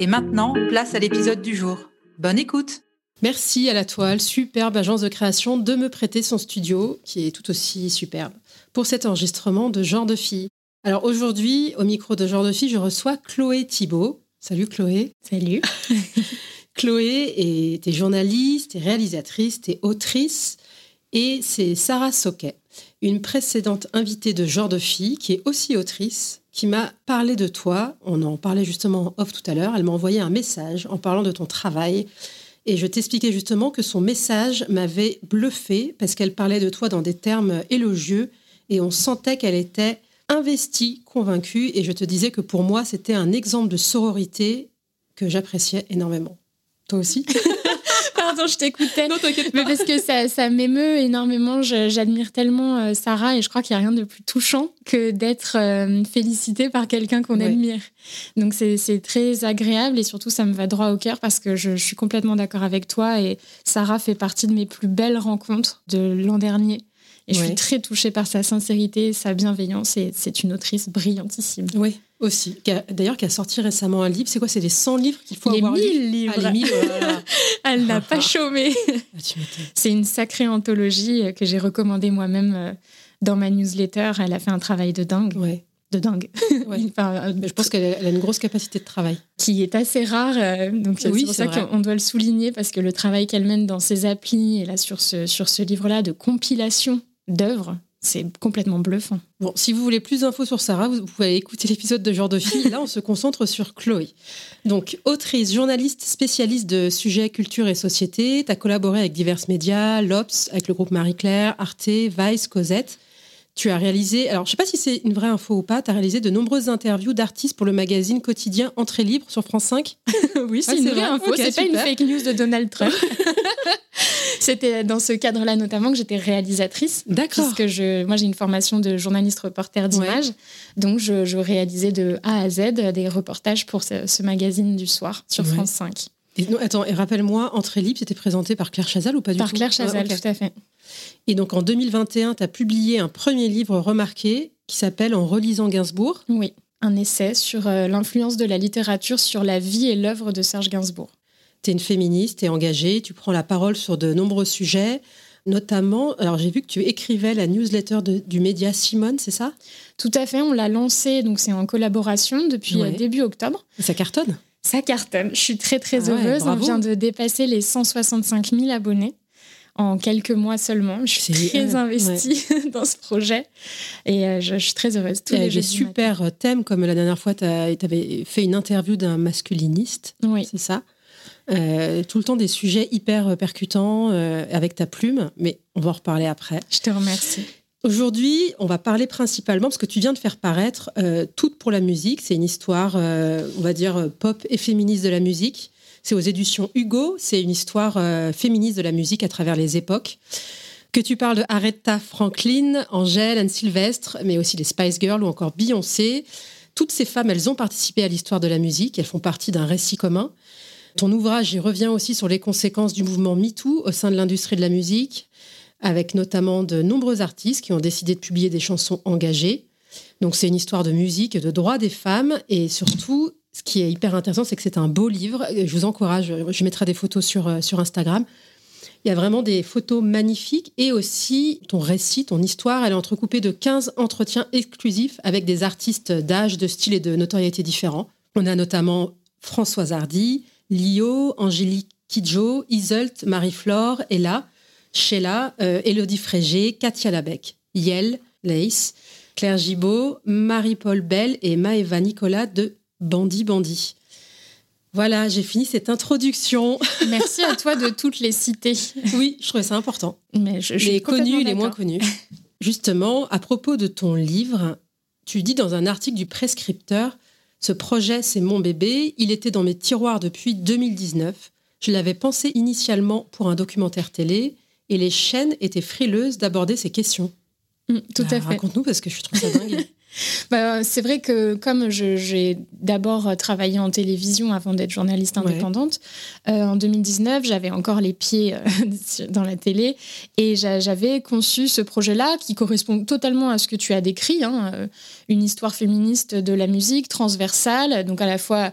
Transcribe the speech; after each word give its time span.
Et 0.00 0.06
maintenant, 0.06 0.54
place 0.68 0.94
à 0.94 0.98
l'épisode 0.98 1.42
du 1.42 1.54
jour. 1.54 1.78
Bonne 2.18 2.38
écoute 2.38 2.82
Merci 3.22 3.68
à 3.68 3.72
la 3.72 3.84
toile, 3.84 4.20
superbe 4.20 4.76
agence 4.76 5.00
de 5.00 5.08
création, 5.08 5.56
de 5.56 5.74
me 5.74 5.88
prêter 5.88 6.22
son 6.22 6.38
studio, 6.38 7.00
qui 7.04 7.26
est 7.26 7.32
tout 7.32 7.50
aussi 7.50 7.90
superbe, 7.90 8.32
pour 8.72 8.86
cet 8.86 9.06
enregistrement 9.06 9.70
de 9.70 9.82
Genre 9.82 10.06
de 10.06 10.14
Fille. 10.14 10.48
Alors 10.84 11.04
aujourd'hui, 11.04 11.74
au 11.78 11.84
micro 11.84 12.14
de 12.14 12.26
Genre 12.26 12.44
de 12.44 12.52
Fille, 12.52 12.68
je 12.68 12.78
reçois 12.78 13.16
Chloé 13.16 13.66
Thibault. 13.66 14.20
Salut 14.38 14.68
Chloé. 14.68 15.12
Salut. 15.28 15.62
Chloé 16.74 17.34
est, 17.36 17.92
journaliste, 17.92 18.76
est 18.76 18.80
réalisatrice, 18.80 19.60
est 19.66 19.80
autrice, 19.82 20.58
et 21.12 21.40
c'est 21.42 21.74
Sarah 21.74 22.12
Soquet, 22.12 22.54
une 23.02 23.20
précédente 23.20 23.88
invitée 23.92 24.32
de 24.32 24.46
Genre 24.46 24.68
de 24.68 24.78
Fille, 24.78 25.16
qui 25.16 25.32
est 25.32 25.42
aussi 25.44 25.76
autrice, 25.76 26.42
qui 26.58 26.66
m'a 26.66 26.92
parlé 27.06 27.36
de 27.36 27.46
toi. 27.46 27.94
On 28.04 28.20
en 28.22 28.36
parlait 28.36 28.64
justement 28.64 29.14
off 29.16 29.32
tout 29.32 29.48
à 29.48 29.54
l'heure. 29.54 29.74
Elle 29.76 29.84
m'a 29.84 29.92
envoyé 29.92 30.18
un 30.18 30.28
message 30.28 30.88
en 30.90 30.98
parlant 30.98 31.22
de 31.22 31.30
ton 31.30 31.46
travail 31.46 32.08
et 32.66 32.76
je 32.76 32.84
t'expliquais 32.88 33.30
justement 33.30 33.70
que 33.70 33.80
son 33.80 34.00
message 34.00 34.66
m'avait 34.68 35.20
bluffé 35.22 35.94
parce 36.00 36.16
qu'elle 36.16 36.34
parlait 36.34 36.58
de 36.58 36.68
toi 36.68 36.88
dans 36.88 37.00
des 37.00 37.14
termes 37.14 37.62
élogieux 37.70 38.32
et 38.70 38.80
on 38.80 38.90
sentait 38.90 39.36
qu'elle 39.36 39.54
était 39.54 40.00
investie, 40.28 41.02
convaincue. 41.04 41.70
Et 41.74 41.84
je 41.84 41.92
te 41.92 42.04
disais 42.04 42.32
que 42.32 42.40
pour 42.40 42.64
moi, 42.64 42.84
c'était 42.84 43.14
un 43.14 43.30
exemple 43.30 43.68
de 43.68 43.76
sororité 43.76 44.68
que 45.14 45.28
j'appréciais 45.28 45.86
énormément. 45.90 46.38
Toi 46.88 46.98
aussi? 46.98 47.24
Pardon, 48.38 48.52
je 48.52 48.56
t'écoutais. 48.58 49.08
Non, 49.08 49.16
t'inquiète 49.18 49.50
pas. 49.52 49.58
Mais 49.58 49.64
parce 49.64 49.84
que 49.84 50.00
ça, 50.00 50.28
ça 50.28 50.48
m'émeut 50.50 50.98
énormément. 50.98 51.60
J'admire 51.62 52.30
tellement 52.32 52.78
euh, 52.78 52.94
Sarah 52.94 53.36
et 53.36 53.42
je 53.42 53.48
crois 53.48 53.62
qu'il 53.62 53.76
n'y 53.76 53.82
a 53.84 53.88
rien 53.88 53.96
de 53.96 54.04
plus 54.04 54.22
touchant 54.22 54.68
que 54.84 55.10
d'être 55.10 55.56
euh, 55.56 56.04
félicité 56.04 56.68
par 56.70 56.86
quelqu'un 56.88 57.22
qu'on 57.22 57.38
Ouais. 57.40 57.46
admire. 57.46 57.80
Donc 58.36 58.54
c'est 58.54 58.76
c'est 58.76 59.00
très 59.00 59.44
agréable 59.44 59.98
et 59.98 60.02
surtout 60.04 60.30
ça 60.30 60.44
me 60.44 60.52
va 60.52 60.66
droit 60.66 60.90
au 60.90 60.96
cœur 60.96 61.18
parce 61.18 61.40
que 61.40 61.56
je, 61.56 61.72
je 61.76 61.84
suis 61.84 61.96
complètement 61.96 62.36
d'accord 62.36 62.62
avec 62.62 62.86
toi 62.88 63.20
et 63.20 63.38
Sarah 63.64 63.98
fait 63.98 64.14
partie 64.14 64.46
de 64.46 64.52
mes 64.52 64.66
plus 64.66 64.88
belles 64.88 65.18
rencontres 65.18 65.82
de 65.88 65.98
l'an 66.24 66.38
dernier. 66.38 66.80
Et 67.30 67.34
je 67.34 67.40
Ouais. 67.40 67.46
suis 67.46 67.54
très 67.56 67.78
touchée 67.78 68.10
par 68.10 68.26
sa 68.26 68.42
sincérité, 68.42 69.12
sa 69.12 69.34
bienveillance 69.34 69.96
et 69.98 70.12
c'est 70.14 70.42
une 70.42 70.52
autrice 70.54 70.88
brillantissime. 70.88 71.66
Oui, 71.74 72.00
aussi. 72.20 72.58
D'ailleurs, 72.90 73.16
qui 73.16 73.24
a 73.24 73.30
sorti 73.30 73.60
récemment 73.60 74.02
un 74.02 74.08
livre. 74.08 74.28
C'est 74.28 74.38
quoi 74.38 74.48
C'est 74.48 74.60
les 74.60 74.68
100 74.68 74.96
livres 74.96 75.18
qu'il 75.24 75.36
faut 75.36 75.50
Les 75.50 75.58
avoir 75.58 75.72
1000 75.74 76.02
lus 76.02 76.10
livres. 76.10 76.34
Ah, 76.36 76.40
les 76.40 76.50
1000, 76.50 76.66
voilà. 76.66 77.22
Elle 77.64 77.86
n'a 77.86 78.00
pas 78.00 78.20
chômé. 78.20 78.74
Ah. 78.88 79.18
C'est 79.74 79.90
une 79.90 80.04
sacrée 80.04 80.48
anthologie 80.48 81.22
euh, 81.22 81.32
que 81.32 81.44
j'ai 81.44 81.58
recommandée 81.58 82.10
moi-même 82.10 82.54
euh, 82.56 82.72
dans 83.22 83.36
ma 83.36 83.50
newsletter. 83.50 84.12
Elle 84.18 84.32
a 84.32 84.38
fait 84.38 84.50
un 84.50 84.58
travail 84.58 84.92
de 84.92 85.04
dingue. 85.04 85.36
Ouais. 85.36 85.64
De 85.92 85.98
dingue. 85.98 86.28
Ouais. 86.66 86.78
Enfin, 86.90 87.14
euh, 87.14 87.32
Mais 87.36 87.48
je 87.48 87.54
pense 87.54 87.68
qu'elle 87.68 88.04
a, 88.04 88.10
une 88.10 88.18
grosse 88.18 88.38
capacité 88.38 88.78
de 88.78 88.84
travail. 88.84 89.16
qui 89.36 89.62
est 89.62 89.74
assez 89.74 90.04
rare. 90.04 90.34
donc 90.72 91.00
Oui, 91.04 91.20
c'est 91.20 91.24
pour 91.24 91.34
ça 91.34 91.46
qu'on 91.46 91.80
doit 91.80 91.94
le 91.94 92.00
souligner 92.00 92.52
parce 92.52 92.70
que 92.70 92.80
le 92.80 92.92
travail 92.92 93.26
qu'elle 93.26 93.44
mène 93.44 93.66
dans 93.66 93.80
ses 93.80 94.06
applis 94.06 94.60
et 94.60 94.66
là 94.66 94.76
sur 94.76 95.00
ce, 95.00 95.26
sur 95.26 95.48
ce 95.48 95.62
livre-là 95.62 96.02
de 96.02 96.12
compilation 96.12 97.00
d'œuvres, 97.28 97.78
c'est 98.00 98.24
complètement 98.38 98.78
bluffant. 98.78 99.18
Bon, 99.40 99.52
si 99.56 99.72
vous 99.72 99.82
voulez 99.82 99.98
plus 100.00 100.20
d'infos 100.20 100.44
sur 100.44 100.60
Sarah, 100.60 100.88
vous 100.88 101.04
pouvez 101.04 101.36
écouter 101.36 101.66
l'épisode 101.68 102.02
de 102.02 102.12
Genre 102.12 102.28
de 102.28 102.38
Fille. 102.38 102.68
Là, 102.70 102.80
on 102.80 102.86
se 102.86 103.00
concentre 103.00 103.46
sur 103.46 103.74
Chloé. 103.74 104.08
Donc, 104.64 104.98
autrice, 105.04 105.52
journaliste, 105.52 106.02
spécialiste 106.02 106.66
de 106.66 106.90
sujets 106.90 107.30
culture 107.30 107.66
et 107.66 107.74
société. 107.74 108.44
Tu 108.44 108.52
as 108.52 108.56
collaboré 108.56 109.00
avec 109.00 109.12
divers 109.12 109.40
médias, 109.48 110.00
l'Obs, 110.00 110.48
avec 110.52 110.68
le 110.68 110.74
groupe 110.74 110.90
Marie-Claire, 110.90 111.54
Arte, 111.58 111.88
Vice, 111.88 112.46
Cosette. 112.46 112.98
Tu 113.58 113.70
as 113.70 113.76
réalisé, 113.76 114.30
alors 114.30 114.46
je 114.46 114.52
sais 114.52 114.56
pas 114.56 114.64
si 114.66 114.76
c'est 114.76 114.98
une 115.04 115.12
vraie 115.12 115.26
info 115.26 115.56
ou 115.56 115.62
pas, 115.64 115.82
tu 115.82 115.90
as 115.90 115.92
réalisé 115.92 116.20
de 116.20 116.30
nombreuses 116.30 116.68
interviews 116.68 117.12
d'artistes 117.12 117.56
pour 117.56 117.66
le 117.66 117.72
magazine 117.72 118.20
quotidien 118.20 118.72
Entrée 118.76 119.02
Libre 119.02 119.24
sur 119.28 119.42
France 119.42 119.64
5. 119.64 119.96
oui, 120.48 120.62
Ah, 120.64 120.70
c'est 120.70 120.76
une 120.78 120.84
c'est 120.84 120.90
vraie 120.90 121.00
vrai 121.00 121.10
info. 121.10 121.24
Ok, 121.30 121.34
c'est 121.36 121.54
pas 121.56 121.62
une 121.62 121.76
fake 121.76 122.00
news 122.02 122.22
de 122.22 122.30
Donald 122.32 122.70
Trump. 122.70 122.92
C'était 124.40 124.84
dans 124.84 125.00
ce 125.00 125.12
cadre-là 125.12 125.56
notamment 125.56 125.90
que 125.90 125.96
j'étais 125.96 126.16
réalisatrice. 126.16 127.02
D'accord. 127.08 127.52
Puisque 127.52 127.66
je, 127.66 128.04
moi 128.04 128.16
j'ai 128.16 128.26
une 128.26 128.34
formation 128.34 128.78
de 128.78 128.96
journaliste 128.96 129.40
reporter 129.40 129.88
d'image, 129.88 130.32
donc 130.76 131.00
je, 131.00 131.24
je 131.24 131.36
réalisais 131.36 131.90
de 131.90 132.18
A 132.22 132.42
à 132.42 132.48
Z 132.48 132.72
des 132.94 133.08
reportages 133.08 133.66
pour 133.66 133.82
ce, 133.82 134.06
ce 134.06 134.22
magazine 134.22 134.76
du 134.76 134.86
soir 134.86 135.24
sur 135.28 135.44
Ouais. 135.44 135.54
France 135.54 135.70
5. 135.70 136.06
Et, 136.38 136.46
non, 136.46 136.58
attends, 136.60 136.84
et 136.84 136.92
rappelle-moi, 136.92 137.54
Entrée 137.54 137.80
Libre, 137.82 137.98
c'était 137.98 138.14
présenté 138.14 138.54
par 138.56 138.70
Claire 138.70 138.86
Chazal 138.88 139.16
ou 139.16 139.20
pas 139.20 139.32
du 139.32 139.38
Par 139.38 139.50
tout 139.50 139.56
Claire 139.56 139.72
Chazal, 139.72 140.06
Ah, 140.08 140.16
tout 140.16 140.28
à 140.28 140.34
fait. 140.34 140.52
Et 141.26 141.34
donc 141.34 141.52
en 141.52 141.62
2021, 141.62 142.34
tu 142.34 142.42
as 142.42 142.48
publié 142.48 142.98
un 143.00 143.08
premier 143.08 143.48
livre 143.48 143.78
remarqué 143.78 144.52
qui 144.68 144.76
s'appelle 144.76 145.14
En 145.14 145.26
relisant 145.26 145.68
Gainsbourg. 145.68 146.24
Oui, 146.28 146.52
un 146.80 146.94
essai 146.96 147.34
sur 147.34 147.66
euh, 147.66 147.88
l'influence 147.88 148.36
de 148.36 148.44
la 148.44 148.56
littérature 148.56 149.18
sur 149.18 149.42
la 149.44 149.58
vie 149.58 149.88
et 149.88 149.96
l'œuvre 149.96 150.30
de 150.32 150.42
Serge 150.42 150.68
Gainsbourg. 150.70 151.10
Tu 151.62 151.70
es 151.70 151.72
une 151.72 151.80
féministe, 151.80 152.38
tu 152.38 152.44
es 152.44 152.48
engagée, 152.48 153.02
tu 153.02 153.14
prends 153.14 153.32
la 153.32 153.42
parole 153.42 153.74
sur 153.76 153.98
de 153.98 154.14
nombreux 154.14 154.44
sujets, 154.44 155.02
notamment, 155.44 156.12
alors 156.14 156.38
j'ai 156.38 156.50
vu 156.50 156.60
que 156.62 156.66
tu 156.68 156.82
écrivais 156.84 157.34
la 157.34 157.46
newsletter 157.48 157.98
de- 158.02 158.22
du 158.24 158.38
média 158.38 158.72
Simone, 158.72 159.18
c'est 159.18 159.30
ça? 159.32 159.52
Tout 159.96 160.10
à 160.14 160.24
fait, 160.26 160.40
on 160.42 160.52
l'a 160.52 160.68
lancé, 160.68 161.22
donc 161.24 161.40
c'est 161.40 161.52
en 161.52 161.66
collaboration 161.66 162.46
depuis 162.46 162.76
Ouais. 162.76 162.92
euh, 162.94 162.96
début 162.96 163.22
octobre. 163.22 163.64
Ça 163.80 163.94
cartonne? 163.94 164.36
Ça 164.62 164.82
cartonne, 164.82 165.30
je 165.32 165.40
suis 165.40 165.56
très 165.58 165.78
très 165.78 166.08
Ah 166.08 166.14
ouais, 166.14 166.24
heureuse. 166.26 166.42
bravo. 166.42 166.62
On 166.62 166.64
vient 166.66 166.78
de 166.78 166.94
dépasser 166.94 167.46
les 167.46 167.60
165 167.60 168.50
000 168.50 168.70
abonnés 168.70 169.14
en 169.76 169.96
quelques 169.96 170.32
mois 170.32 170.58
seulement. 170.58 170.98
Je 171.06 171.20
suis 171.20 171.48
très 171.50 171.74
euh, 171.74 171.78
investie 171.78 172.44
dans 172.72 172.84
ce 172.84 172.96
projet 172.96 173.46
et 174.04 174.26
euh, 174.26 174.40
je, 174.40 174.54
je 174.58 174.64
suis 174.64 174.74
très 174.74 174.96
heureuse. 174.96 175.22
Tous 175.24 175.34
les 175.34 175.48
des 175.48 175.62
super 175.62 176.22
euh, 176.22 176.30
thèmes, 176.30 176.64
comme 176.64 176.84
la 176.84 176.94
dernière 176.94 177.18
fois, 177.18 177.34
tu 177.34 177.44
avais 177.44 178.24
fait 178.26 178.42
une 178.42 178.54
interview 178.56 178.96
d'un 178.96 179.16
masculiniste, 179.16 180.16
matin. 180.22 180.34
Oui. 180.34 180.48
c'est 180.50 180.58
ça? 180.58 180.82
Euh, 181.50 182.02
tout 182.04 182.18
le 182.18 182.24
temps 182.24 182.36
des 182.36 182.48
sujets 182.48 182.88
hyper 182.90 183.34
percutants 183.38 184.10
avec 184.10 184.74
ta 184.74 184.86
plume, 184.86 185.30
mais 185.38 185.60
on 185.76 185.80
va 185.80 185.90
en 185.90 185.94
reparler 185.94 186.26
après. 186.26 186.60
Je 186.68 186.80
te 186.80 186.90
remercie. 186.90 187.46
Aujourd'hui, 187.84 188.54
on 188.58 188.66
va 188.66 188.78
parler 188.78 189.06
principalement, 189.06 189.68
parce 189.68 189.78
que 189.78 189.86
tu 189.86 190.00
viens 190.00 190.12
de 190.12 190.18
faire 190.18 190.36
paraître 190.36 190.90
euh, 190.98 191.26
Toutes 191.36 191.58
pour 191.58 191.70
la 191.70 191.80
musique. 191.80 192.20
C'est 192.20 192.34
une 192.34 192.42
histoire, 192.42 192.94
euh, 192.96 193.48
on 193.56 193.60
va 193.60 193.72
dire, 193.72 193.96
euh, 193.96 194.08
pop 194.08 194.44
et 194.50 194.56
féministe 194.56 195.04
de 195.04 195.08
la 195.08 195.20
musique. 195.20 195.70
C'est 196.02 196.16
aux 196.16 196.20
éditions 196.20 196.70
Hugo. 196.74 197.14
C'est 197.18 197.40
une 197.40 197.50
histoire 197.50 197.96
euh, 197.96 198.32
féministe 198.32 198.76
de 198.76 198.82
la 198.82 198.90
musique 198.90 199.22
à 199.22 199.28
travers 199.28 199.54
les 199.54 199.76
époques. 199.76 200.18
Que 200.90 201.00
tu 201.00 201.16
parles 201.16 201.36
de 201.36 201.44
Aretha 201.48 202.00
Franklin, 202.00 202.84
Angèle, 202.90 203.38
Anne 203.38 203.48
Sylvestre, 203.48 204.18
mais 204.24 204.38
aussi 204.38 204.56
les 204.56 204.64
Spice 204.64 204.98
Girls 204.98 205.22
ou 205.22 205.26
encore 205.26 205.52
Beyoncé. 205.56 206.24
Toutes 206.74 206.90
ces 206.90 207.04
femmes, 207.04 207.30
elles 207.30 207.48
ont 207.48 207.54
participé 207.54 208.02
à 208.02 208.08
l'histoire 208.08 208.40
de 208.40 208.48
la 208.48 208.58
musique. 208.58 208.98
Elles 208.98 209.04
font 209.04 209.20
partie 209.20 209.52
d'un 209.52 209.66
récit 209.66 209.96
commun. 209.96 210.32
Ton 210.96 211.12
ouvrage 211.12 211.52
y 211.54 211.60
revient 211.60 211.86
aussi 211.86 212.14
sur 212.16 212.26
les 212.26 212.40
conséquences 212.40 212.92
du 212.92 213.04
mouvement 213.04 213.36
MeToo 213.36 213.82
au 213.84 213.92
sein 213.92 214.10
de 214.10 214.16
l'industrie 214.16 214.56
de 214.56 214.60
la 214.60 214.68
musique, 214.68 215.28
avec 215.80 216.14
notamment 216.14 216.62
de 216.62 216.82
nombreux 216.82 217.20
artistes 217.20 217.62
qui 217.62 217.72
ont 217.72 217.80
décidé 217.80 218.14
de 218.14 218.20
publier 218.20 218.50
des 218.50 218.60
chansons 218.60 219.00
engagées. 219.04 219.66
Donc 220.20 220.34
c'est 220.34 220.48
une 220.48 220.54
histoire 220.54 220.84
de 220.84 220.92
musique, 220.92 221.36
de 221.36 221.50
droits 221.50 221.78
des 221.78 221.88
femmes, 221.88 222.38
et 222.48 222.68
surtout, 222.68 223.30
ce 223.52 223.62
qui 223.62 223.82
est 223.82 223.90
hyper 223.90 224.14
intéressant, 224.14 224.44
c'est 224.44 224.56
que 224.56 224.62
c'est 224.62 224.78
un 224.78 224.88
beau 224.88 225.08
livre. 225.08 225.46
Je 225.54 225.72
vous 225.72 225.84
encourage, 225.84 226.32
je 226.48 226.64
mettrai 226.64 226.84
des 226.84 226.94
photos 226.94 227.24
sur, 227.24 227.48
euh, 227.48 227.60
sur 227.60 227.80
Instagram. 227.80 228.24
Il 229.04 229.08
y 229.08 229.10
a 229.12 229.14
vraiment 229.14 229.42
des 229.42 229.62
photos 229.62 230.02
magnifiques 230.02 230.72
et 230.76 230.90
aussi 230.90 231.60
ton 231.68 231.78
récit, 231.78 232.24
ton 232.24 232.42
histoire, 232.42 232.84
elle 232.84 232.92
est 232.92 232.96
entrecoupée 232.96 233.40
de 233.40 233.52
15 233.52 233.92
entretiens 233.96 234.46
exclusifs 234.52 235.20
avec 235.22 235.44
des 235.44 235.62
artistes 235.62 236.10
d'âge, 236.12 236.58
de 236.58 236.66
style 236.66 236.94
et 236.94 237.00
de 237.00 237.14
notoriété 237.14 237.62
différents. 237.62 238.08
On 238.34 238.44
a 238.46 238.56
notamment 238.56 239.12
Françoise 239.40 239.92
Hardy, 239.92 240.44
Lio, 240.68 241.34
Angélique 241.38 241.88
Kidjo, 242.08 242.64
Iselt, 242.68 243.24
Marie-Flore, 243.24 244.02
Ella, 244.10 244.48
Sheila, 244.92 245.54
euh, 245.60 245.80
Elodie 245.84 246.18
Frégé, 246.18 246.72
Katia 246.74 247.10
Labec, 247.10 247.56
Yel, 247.74 248.18
Lace, 248.42 248.94
Claire 249.36 249.58
Gibault, 249.58 250.18
Marie-Paul 250.24 251.00
Bell 251.00 251.38
et 251.42 251.56
Maëva 251.56 252.00
Nicolas 252.00 252.46
de 252.46 252.76
Bandi 253.00 253.44
Bandi. 253.44 253.94
Voilà, 254.92 255.28
j'ai 255.28 255.42
fini 255.42 255.64
cette 255.64 255.88
introduction. 255.88 256.78
Merci 257.08 257.42
à 257.42 257.54
toi 257.54 257.76
de 257.76 257.88
toutes 257.88 258.20
les 258.20 258.32
citer. 258.32 258.72
Oui, 259.14 259.36
je 259.40 259.48
trouvais 259.48 259.62
ça 259.62 259.76
important. 259.76 260.18
Mais 260.34 260.60
je, 260.60 260.78
je 260.78 260.90
les 260.90 261.00
connus, 261.00 261.44
les 261.44 261.54
moins 261.54 261.70
connus. 261.70 262.00
Justement, 262.60 263.28
à 263.28 263.38
propos 263.38 263.76
de 263.76 263.86
ton 263.86 264.14
livre, 264.14 264.78
tu 265.26 265.42
dis 265.42 265.54
dans 265.54 265.74
un 265.74 265.86
article 265.86 266.16
du 266.16 266.26
Prescripteur, 266.26 267.16
ce 267.60 267.72
projet, 267.72 268.22
c'est 268.22 268.40
mon 268.40 268.60
bébé, 268.60 269.14
il 269.18 269.30
était 269.30 269.50
dans 269.50 269.62
mes 269.62 269.76
tiroirs 269.76 270.20
depuis 270.20 270.54
2019. 270.54 271.52
Je 271.80 271.92
l'avais 271.92 272.14
pensé 272.14 272.50
initialement 272.54 273.28
pour 273.30 273.48
un 273.48 273.54
documentaire 273.54 274.10
télé 274.10 274.56
et 274.88 274.98
les 274.98 275.10
chaînes 275.10 275.54
étaient 275.60 275.80
frileuses 275.80 276.38
d'aborder 276.38 276.76
ces 276.76 276.90
questions. 276.90 277.32
Mm, 277.88 277.98
tout 278.14 278.22
Bah, 278.24 278.28
à 278.36 278.40
fait. 278.40 278.46
Raconte-nous 278.48 278.82
parce 278.82 279.00
que 279.00 279.10
je 279.10 279.22
trouve 279.22 279.38
ça 279.40 279.50
dingue. 279.58 279.86
Bah, 280.50 280.82
c'est 280.84 281.02
vrai 281.02 281.20
que 281.20 281.54
comme 281.54 281.90
j'ai 281.90 282.56
d'abord 282.80 283.36
travaillé 283.36 283.78
en 283.78 283.90
télévision 283.90 284.52
avant 284.54 284.72
d'être 284.72 284.90
journaliste 284.90 285.36
Ouais. 285.36 285.44
indépendante, 285.52 286.00
euh, 286.48 286.62
en 286.64 286.76
2019, 286.76 287.44
j'avais 287.44 287.70
encore 287.70 288.00
les 288.00 288.14
pieds 288.14 288.54
euh, 288.54 288.58
dans 289.28 289.42
la 289.42 289.56
télé 289.56 289.96
et 290.38 290.56
j'a- 290.56 290.80
j'avais 290.80 291.20
conçu 291.20 291.68
ce 291.68 291.82
projet-là 291.82 292.36
qui 292.40 292.54
correspond 292.54 293.04
totalement 293.04 293.50
à 293.50 293.58
ce 293.58 293.68
que 293.68 293.76
tu 293.76 293.92
as 293.92 294.00
décrit, 294.00 294.42
hein, 294.42 294.70
euh, 294.74 294.86
une 295.28 295.42
histoire 295.42 295.74
féministe 295.74 296.34
de 296.34 296.54
la 296.54 296.66
musique 296.66 297.08
transversale, 297.08 298.04
donc 298.04 298.20
à 298.22 298.26
la 298.26 298.38
fois 298.38 298.72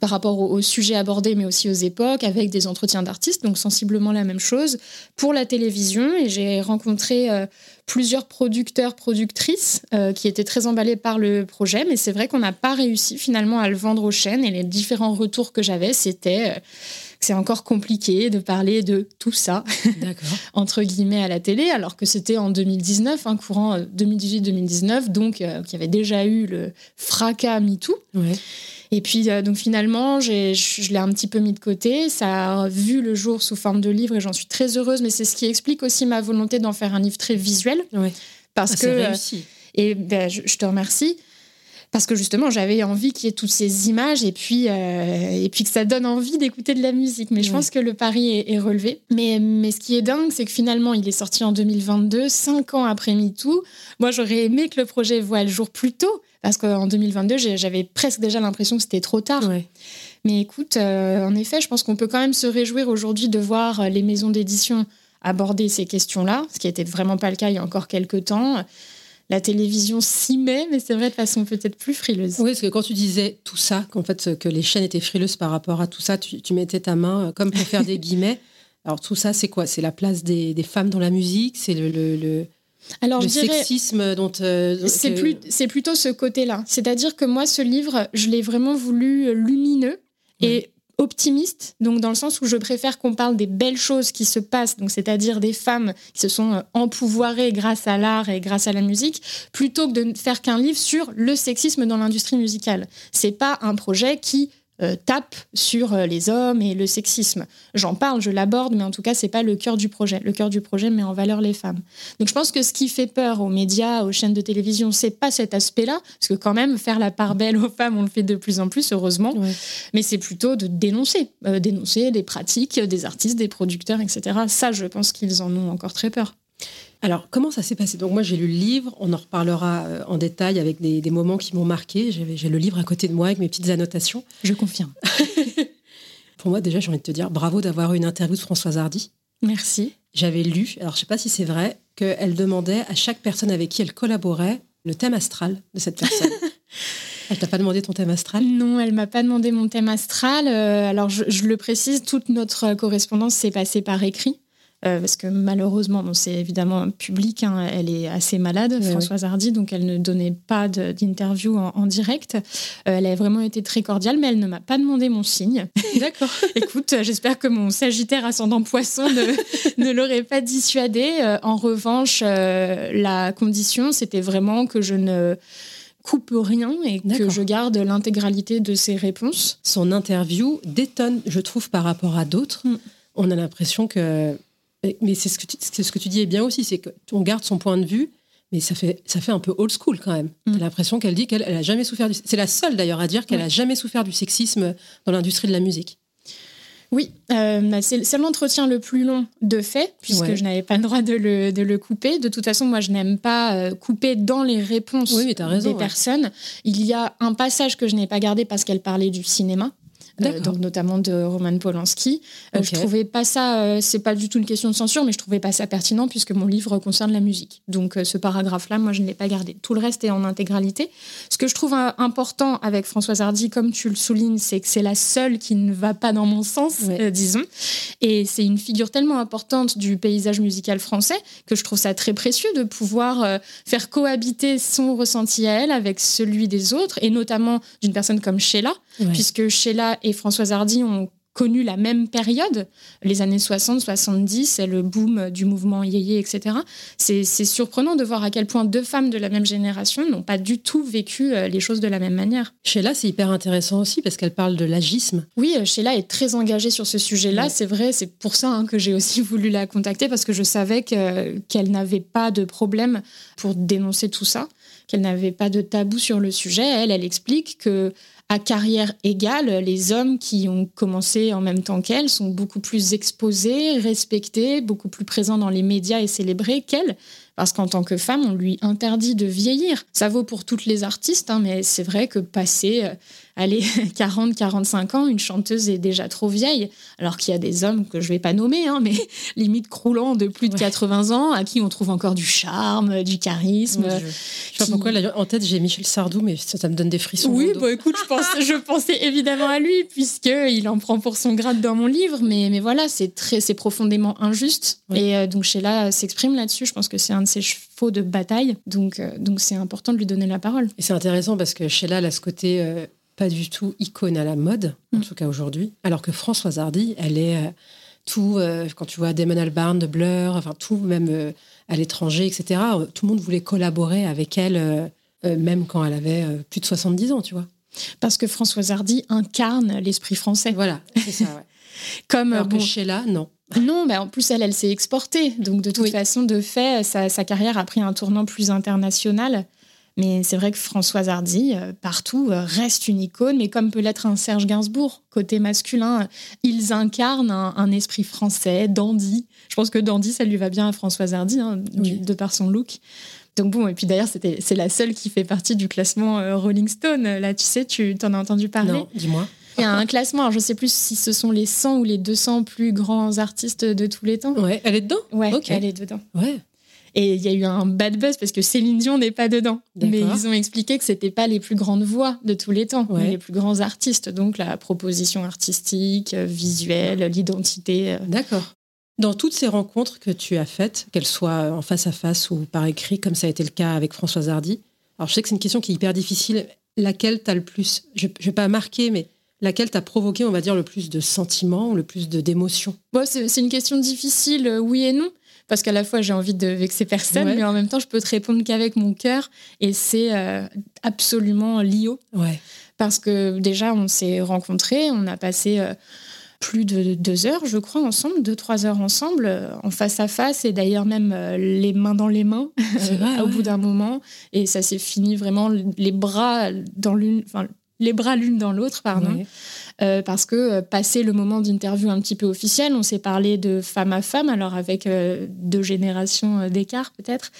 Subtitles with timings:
[0.00, 3.56] par rapport au, au sujet abordé, mais aussi aux époques, avec des entretiens d'artistes, donc
[3.56, 4.78] sensiblement la même chose,
[5.16, 6.14] pour la télévision.
[6.14, 7.46] Et j'ai rencontré euh,
[7.86, 12.38] plusieurs producteurs, productrices euh, qui étaient très emballés par le projet, mais c'est vrai qu'on
[12.38, 14.44] n'a pas réussi finalement à le vendre aux chaînes.
[14.44, 19.08] Et les différents retours que j'avais, c'était euh, que c'est encore compliqué de parler de
[19.18, 19.64] tout ça,
[20.54, 25.40] entre guillemets, à la télé, alors que c'était en 2019, un courant euh, 2018-2019, donc
[25.40, 27.94] euh, qu'il y avait déjà eu le fracas MeToo.
[28.14, 28.32] Ouais.
[28.94, 32.08] Et puis, euh, donc finalement, je je l'ai un petit peu mis de côté.
[32.10, 35.00] Ça a vu le jour sous forme de livre et j'en suis très heureuse.
[35.02, 37.78] Mais c'est ce qui explique aussi ma volonté d'en faire un livre très visuel.
[37.94, 38.12] Ouais.
[38.54, 38.80] Parce Ah, que.
[38.82, 39.44] c'est euh, réussi.
[39.74, 41.16] et ben, je, je te remercie.
[41.90, 45.50] Parce que justement, j'avais envie qu'il y ait toutes ces images et puis, euh, et
[45.50, 47.30] puis que ça donne envie d'écouter de la musique.
[47.30, 49.02] Mais je pense que le pari est, est relevé.
[49.10, 52.72] Mais, mais ce qui est dingue, c'est que finalement, il est sorti en 2022, cinq
[52.72, 53.62] ans après MeToo.
[54.00, 56.22] Moi, j'aurais aimé que le projet voie le jour plus tôt.
[56.42, 59.48] Parce qu'en 2022, j'ai- j'avais presque déjà l'impression que c'était trop tard.
[59.48, 59.68] Ouais.
[60.24, 63.38] Mais écoute, euh, en effet, je pense qu'on peut quand même se réjouir aujourd'hui de
[63.38, 64.84] voir euh, les maisons d'édition
[65.20, 68.24] aborder ces questions-là, ce qui n'était vraiment pas le cas il y a encore quelques
[68.24, 68.64] temps.
[69.30, 72.34] La télévision s'y met, mais c'est vrai de façon peut-être plus frileuse.
[72.40, 75.36] Oui, parce que quand tu disais tout ça, qu'en fait, que les chaînes étaient frileuses
[75.36, 77.98] par rapport à tout ça, tu, tu mettais ta main euh, comme pour faire des
[78.00, 78.40] guillemets.
[78.84, 79.64] Alors tout ça, c'est quoi?
[79.66, 81.56] C'est la place des, des femmes dans la musique?
[81.56, 82.46] C'est le, le, le-
[83.00, 84.32] Alors le je dirais, sexisme dont...
[84.40, 86.64] euh, c'est que- plus, c'est plutôt ce côté-là.
[86.66, 90.00] C'est-à-dire que moi, ce livre, je l'ai vraiment voulu euh, lumineux
[90.40, 94.24] et optimiste, donc dans le sens où je préfère qu'on parle des belles choses qui
[94.24, 98.40] se passent, donc c'est-à-dire des femmes qui se sont euh, empouvoirées grâce à l'art et
[98.40, 101.96] grâce à la musique, plutôt que de ne faire qu'un livre sur le sexisme dans
[101.96, 102.86] l'industrie musicale.
[103.10, 104.50] C'est pas un projet qui
[104.82, 107.46] euh, tape sur euh, les hommes et le sexisme.
[107.74, 110.20] J'en parle, je l'aborde, mais en tout cas, c'est pas le cœur du projet.
[110.24, 111.78] Le cœur du projet met en valeur les femmes.
[112.18, 115.18] Donc je pense que ce qui fait peur aux médias, aux chaînes de télévision, c'est
[115.18, 118.08] pas cet aspect-là, parce que quand même faire la part belle aux femmes, on le
[118.08, 119.34] fait de plus en plus, heureusement.
[119.36, 119.52] Ouais.
[119.94, 124.40] Mais c'est plutôt de dénoncer, euh, dénoncer des pratiques des artistes, des producteurs, etc.
[124.48, 126.34] Ça, je pense qu'ils en ont encore très peur.
[127.04, 127.98] Alors, comment ça s'est passé?
[127.98, 131.10] Donc moi, j'ai lu le livre, on en reparlera euh, en détail avec des, des
[131.10, 132.12] moments qui m'ont marqué.
[132.12, 134.24] J'ai le livre à côté de moi avec mes petites annotations.
[134.44, 134.92] Je confirme.
[136.38, 138.78] Pour moi, déjà, j'ai envie de te dire bravo d'avoir eu une interview de Françoise
[138.78, 139.10] Hardy.
[139.42, 139.94] Merci.
[140.14, 143.70] J'avais lu, alors je sais pas si c'est vrai, qu'elle demandait à chaque personne avec
[143.70, 146.30] qui elle collaborait le thème astral de cette personne.
[147.30, 148.44] elle t'a pas demandé ton thème astral?
[148.44, 150.46] Non, elle m'a pas demandé mon thème astral.
[150.46, 154.41] Euh, alors, je, je le précise, toute notre correspondance s'est passée par écrit.
[154.84, 159.24] Euh, parce que malheureusement, bon, c'est évidemment public, hein, elle est assez malade, Oui, Françoise
[159.24, 162.34] Hardy, donc elle ne donnait pas d'interview en, en direct.
[162.34, 165.66] Euh, elle a vraiment été très cordiale, mais elle ne m'a pas demandé mon signe.
[166.00, 166.30] D'accord.
[166.56, 169.34] Écoute, j'espère que mon Sagittaire ascendant poisson ne,
[169.84, 171.18] ne l'aurait pas dissuadé.
[171.22, 175.36] Euh, en revanche, la condition, c'était vraiment que je ne
[176.02, 179.58] coupe rien et que je garde l'intégralité de ses réponses.
[179.62, 182.62] Son interview détonne, je trouve, par rapport à d'autres.
[182.64, 182.78] Mm.
[183.14, 184.36] On a l'impression que.
[185.00, 187.44] Mais c'est ce, que tu- ce que tu dis est bien aussi, c'est qu'on garde
[187.44, 188.10] son point de vue,
[188.50, 190.30] mais ça fait, ça fait un peu old school quand même.
[190.46, 190.52] Mm.
[190.54, 192.14] T'as l'impression qu'elle dit qu'elle elle a jamais souffert du.
[192.24, 193.44] C'est la seule d'ailleurs à dire qu'elle Ouais.
[193.44, 194.74] a jamais souffert du sexisme
[195.06, 195.98] dans l'industrie de la musique.
[196.90, 200.36] Oui, euh, c'est c'est l'entretien le plus long de fait, puisque Ouais.
[200.36, 202.18] je n'avais pas le droit de le, de le couper.
[202.18, 205.74] De toute façon, moi, je n'aime pas euh, couper dans les réponses Oui, raison, des
[205.74, 205.78] ouais.
[205.78, 206.30] personnes.
[206.64, 209.72] Il y a un passage que je n'ai pas gardé parce qu'elle parlait du cinéma.
[210.20, 212.20] Euh, donc notamment de Roman Polanski.
[212.56, 215.12] Euh, Je trouvais pas ça, euh, c'est pas du tout une question de censure, mais
[215.12, 217.62] je trouvais pas ça pertinent puisque mon livre concerne la musique.
[217.68, 219.56] Donc ce paragraphe-là, moi, je ne l'ai pas gardé.
[219.62, 220.90] Tout le reste est en intégralité.
[221.30, 224.82] Ce que je trouve important avec Françoise Hardy, comme tu le soulignes, c'est que c'est
[224.82, 227.42] la seule qui ne va pas dans mon sens, disons.
[228.00, 231.16] Et c'est une figure tellement importante du paysage musical français
[231.46, 236.00] que je trouve ça très précieux de pouvoir faire cohabiter son ressenti à elle avec
[236.00, 238.74] celui des autres, et notamment d'une personne comme Sheila,
[239.12, 242.68] puisque Sheila et Françoise Hardy ont connu la même période,
[243.02, 246.56] les années 60, 70, c'est le boom du mouvement yéyé, etc.
[246.98, 250.38] C'est surprenant de voir à quel point deux femmes de la même génération n'ont pas
[250.38, 252.54] du tout vécu euh, les choses de la même manière.
[252.64, 255.24] Sheila, c'est hyper intéressant aussi parce qu'elle parle de l'agisme.
[255.36, 258.66] Oui, euh, Sheila est très engagée sur ce sujet-là, c'est vrai, c'est pour ça hein,
[258.66, 263.02] que j'ai aussi voulu la contacter parce que je savais qu'elle n'avait pas de problème
[263.36, 264.48] pour dénoncer tout ça
[264.88, 266.66] qu'elle n'avait pas de tabou sur le sujet.
[266.66, 267.94] Elle, elle explique que
[268.32, 272.94] à carrière égale, les hommes qui ont commencé en même temps qu'elle sont beaucoup plus
[272.94, 276.96] exposés, respectés, beaucoup plus présents dans les médias et célébrés qu'elle
[277.36, 279.84] parce qu'en tant que femme, on lui interdit de vieillir.
[279.92, 282.94] Ça vaut pour toutes les artistes, hein, mais c'est vrai que passer, euh,
[283.36, 283.64] allez,
[283.96, 287.86] 40, 45 ans, une chanteuse est déjà trop vieille, alors qu'il y a des hommes
[287.86, 288.92] que je vais pas nommer, hein, mais
[289.36, 293.18] limite croulant de plus de 80 ans, à qui on trouve encore du charme, du
[293.18, 293.86] charisme.
[293.88, 297.30] je, sais pas pourquoi, en tête, j'ai Michel Sardou, mais ça, me donne des frissons.
[297.30, 301.34] Oui, bah écoute, je, pense, je pensais évidemment à lui, puisqu'il en prend pour son
[301.34, 304.82] grade dans mon livre, mais, mais voilà, c'est très, c'est profondément injuste.
[304.94, 308.02] Et euh, donc Sheila s'exprime là-dessus, je pense que c'est un de ses chevaux de
[308.02, 308.56] bataille.
[308.66, 310.68] Donc, euh, donc c'est important de lui donner la parole.
[310.78, 312.86] Et c'est intéressant parce que Sheila elle a ce côté euh,
[313.16, 315.02] pas du tout icône à la mode, en mm.
[315.02, 317.50] tout cas aujourd'hui, alors que Françoise Hardy, elle est euh,
[318.04, 318.40] tout,
[318.74, 321.32] quand tu vois Damon Albarn de Blur, enfin tout, même
[321.68, 322.60] à l'étranger, etc.,
[322.92, 324.90] tout le monde voulait collaborer avec elle,
[325.22, 327.46] même quand elle avait plus de 70 ans, tu vois.
[328.00, 330.52] Parce que Françoise Hardy incarne l'esprit français.
[330.52, 331.46] Voilà, c'est ça, ouais.
[332.08, 333.28] Comme alors que Sheila, non.
[333.60, 335.30] Non, mais en plus, elle, elle s'est exportée.
[335.38, 339.46] Donc, de toute façon, de fait, sa, carrière a pris un tournant plus international.
[339.98, 343.80] Mais c'est vrai que Françoise Hardy, euh, partout, euh, reste une icône, mais comme peut
[343.80, 346.08] l'être un Serge Gainsbourg, côté masculin,
[346.42, 349.26] ils incarnent un, esprit français, dandy.
[349.50, 352.48] Je pense que dandy, ça lui va bien à Françoise Hardy, hein, de par son
[352.48, 352.78] look.
[353.36, 356.68] Donc bon, et puis d'ailleurs, c'est la seule qui fait partie du classement euh, Rolling
[356.68, 357.02] Stone.
[357.02, 358.72] Là, tu sais, tu t'en as entendu parler?
[358.72, 359.26] Non, dis-moi.
[359.58, 361.84] Il y a un classement, je ne sais plus si ce sont les 100 ou
[361.84, 364.32] les 200 plus grands artistes de tous les temps.
[364.34, 364.96] Ouais, elle est dedans?
[365.12, 366.00] Ouais, elle est dedans.
[366.14, 366.40] Ouais.
[366.94, 369.60] Et il y a eu un bad buzz parce que Céline Dion n'est pas dedans.
[369.76, 372.86] Mais ils ont expliqué que c'était pas les plus grandes voix de tous les temps,
[372.90, 374.10] mais les plus grands artistes.
[374.10, 377.94] Donc la proposition artistique, euh, visuelle, l'identité.
[377.94, 377.98] Euh.
[378.06, 378.54] D'accord.
[378.98, 382.46] Dans toutes ces rencontres que tu as faites, qu'elles soient en face à face ou
[382.50, 384.60] par écrit, comme ça a été le cas avec Françoise Hardy,
[384.98, 386.46] alors je sais que c'est une question qui est hyper difficile.
[386.76, 389.08] Laquelle t'as le plus, je ne vais pas marquer, mais
[389.40, 392.76] laquelle t'a provoqué, on va dire, le plus de sentiments, le plus d'émotions?
[392.92, 395.10] Bon, C'est une question difficile, euh, oui et non.
[395.48, 398.00] Parce qu'à la fois, j'ai envie de vexer personne, mais en même temps, je peux
[398.00, 399.28] te répondre qu'avec mon cœur.
[399.60, 400.46] Et c'est euh,
[400.82, 401.98] absolument Lio.
[402.14, 402.40] Ouais.
[402.78, 405.74] Parce que déjà, on s'est rencontrés, on a passé euh,
[406.42, 409.30] plus de deux heures, je crois, ensemble, deux, trois heures ensemble,
[409.62, 412.50] en face à face, et d'ailleurs même les mains dans les mains
[413.22, 414.00] au bout d'un moment.
[414.32, 417.22] Et ça s'est fini vraiment les bras dans l'une,
[417.82, 419.24] les bras l'une dans l'autre, pardon.
[419.80, 423.38] Euh, parce que euh, passé le moment d'interview un petit peu officiel, on s'est parlé
[423.38, 427.32] de femme à femme, alors avec euh, deux générations d'écart peut-être,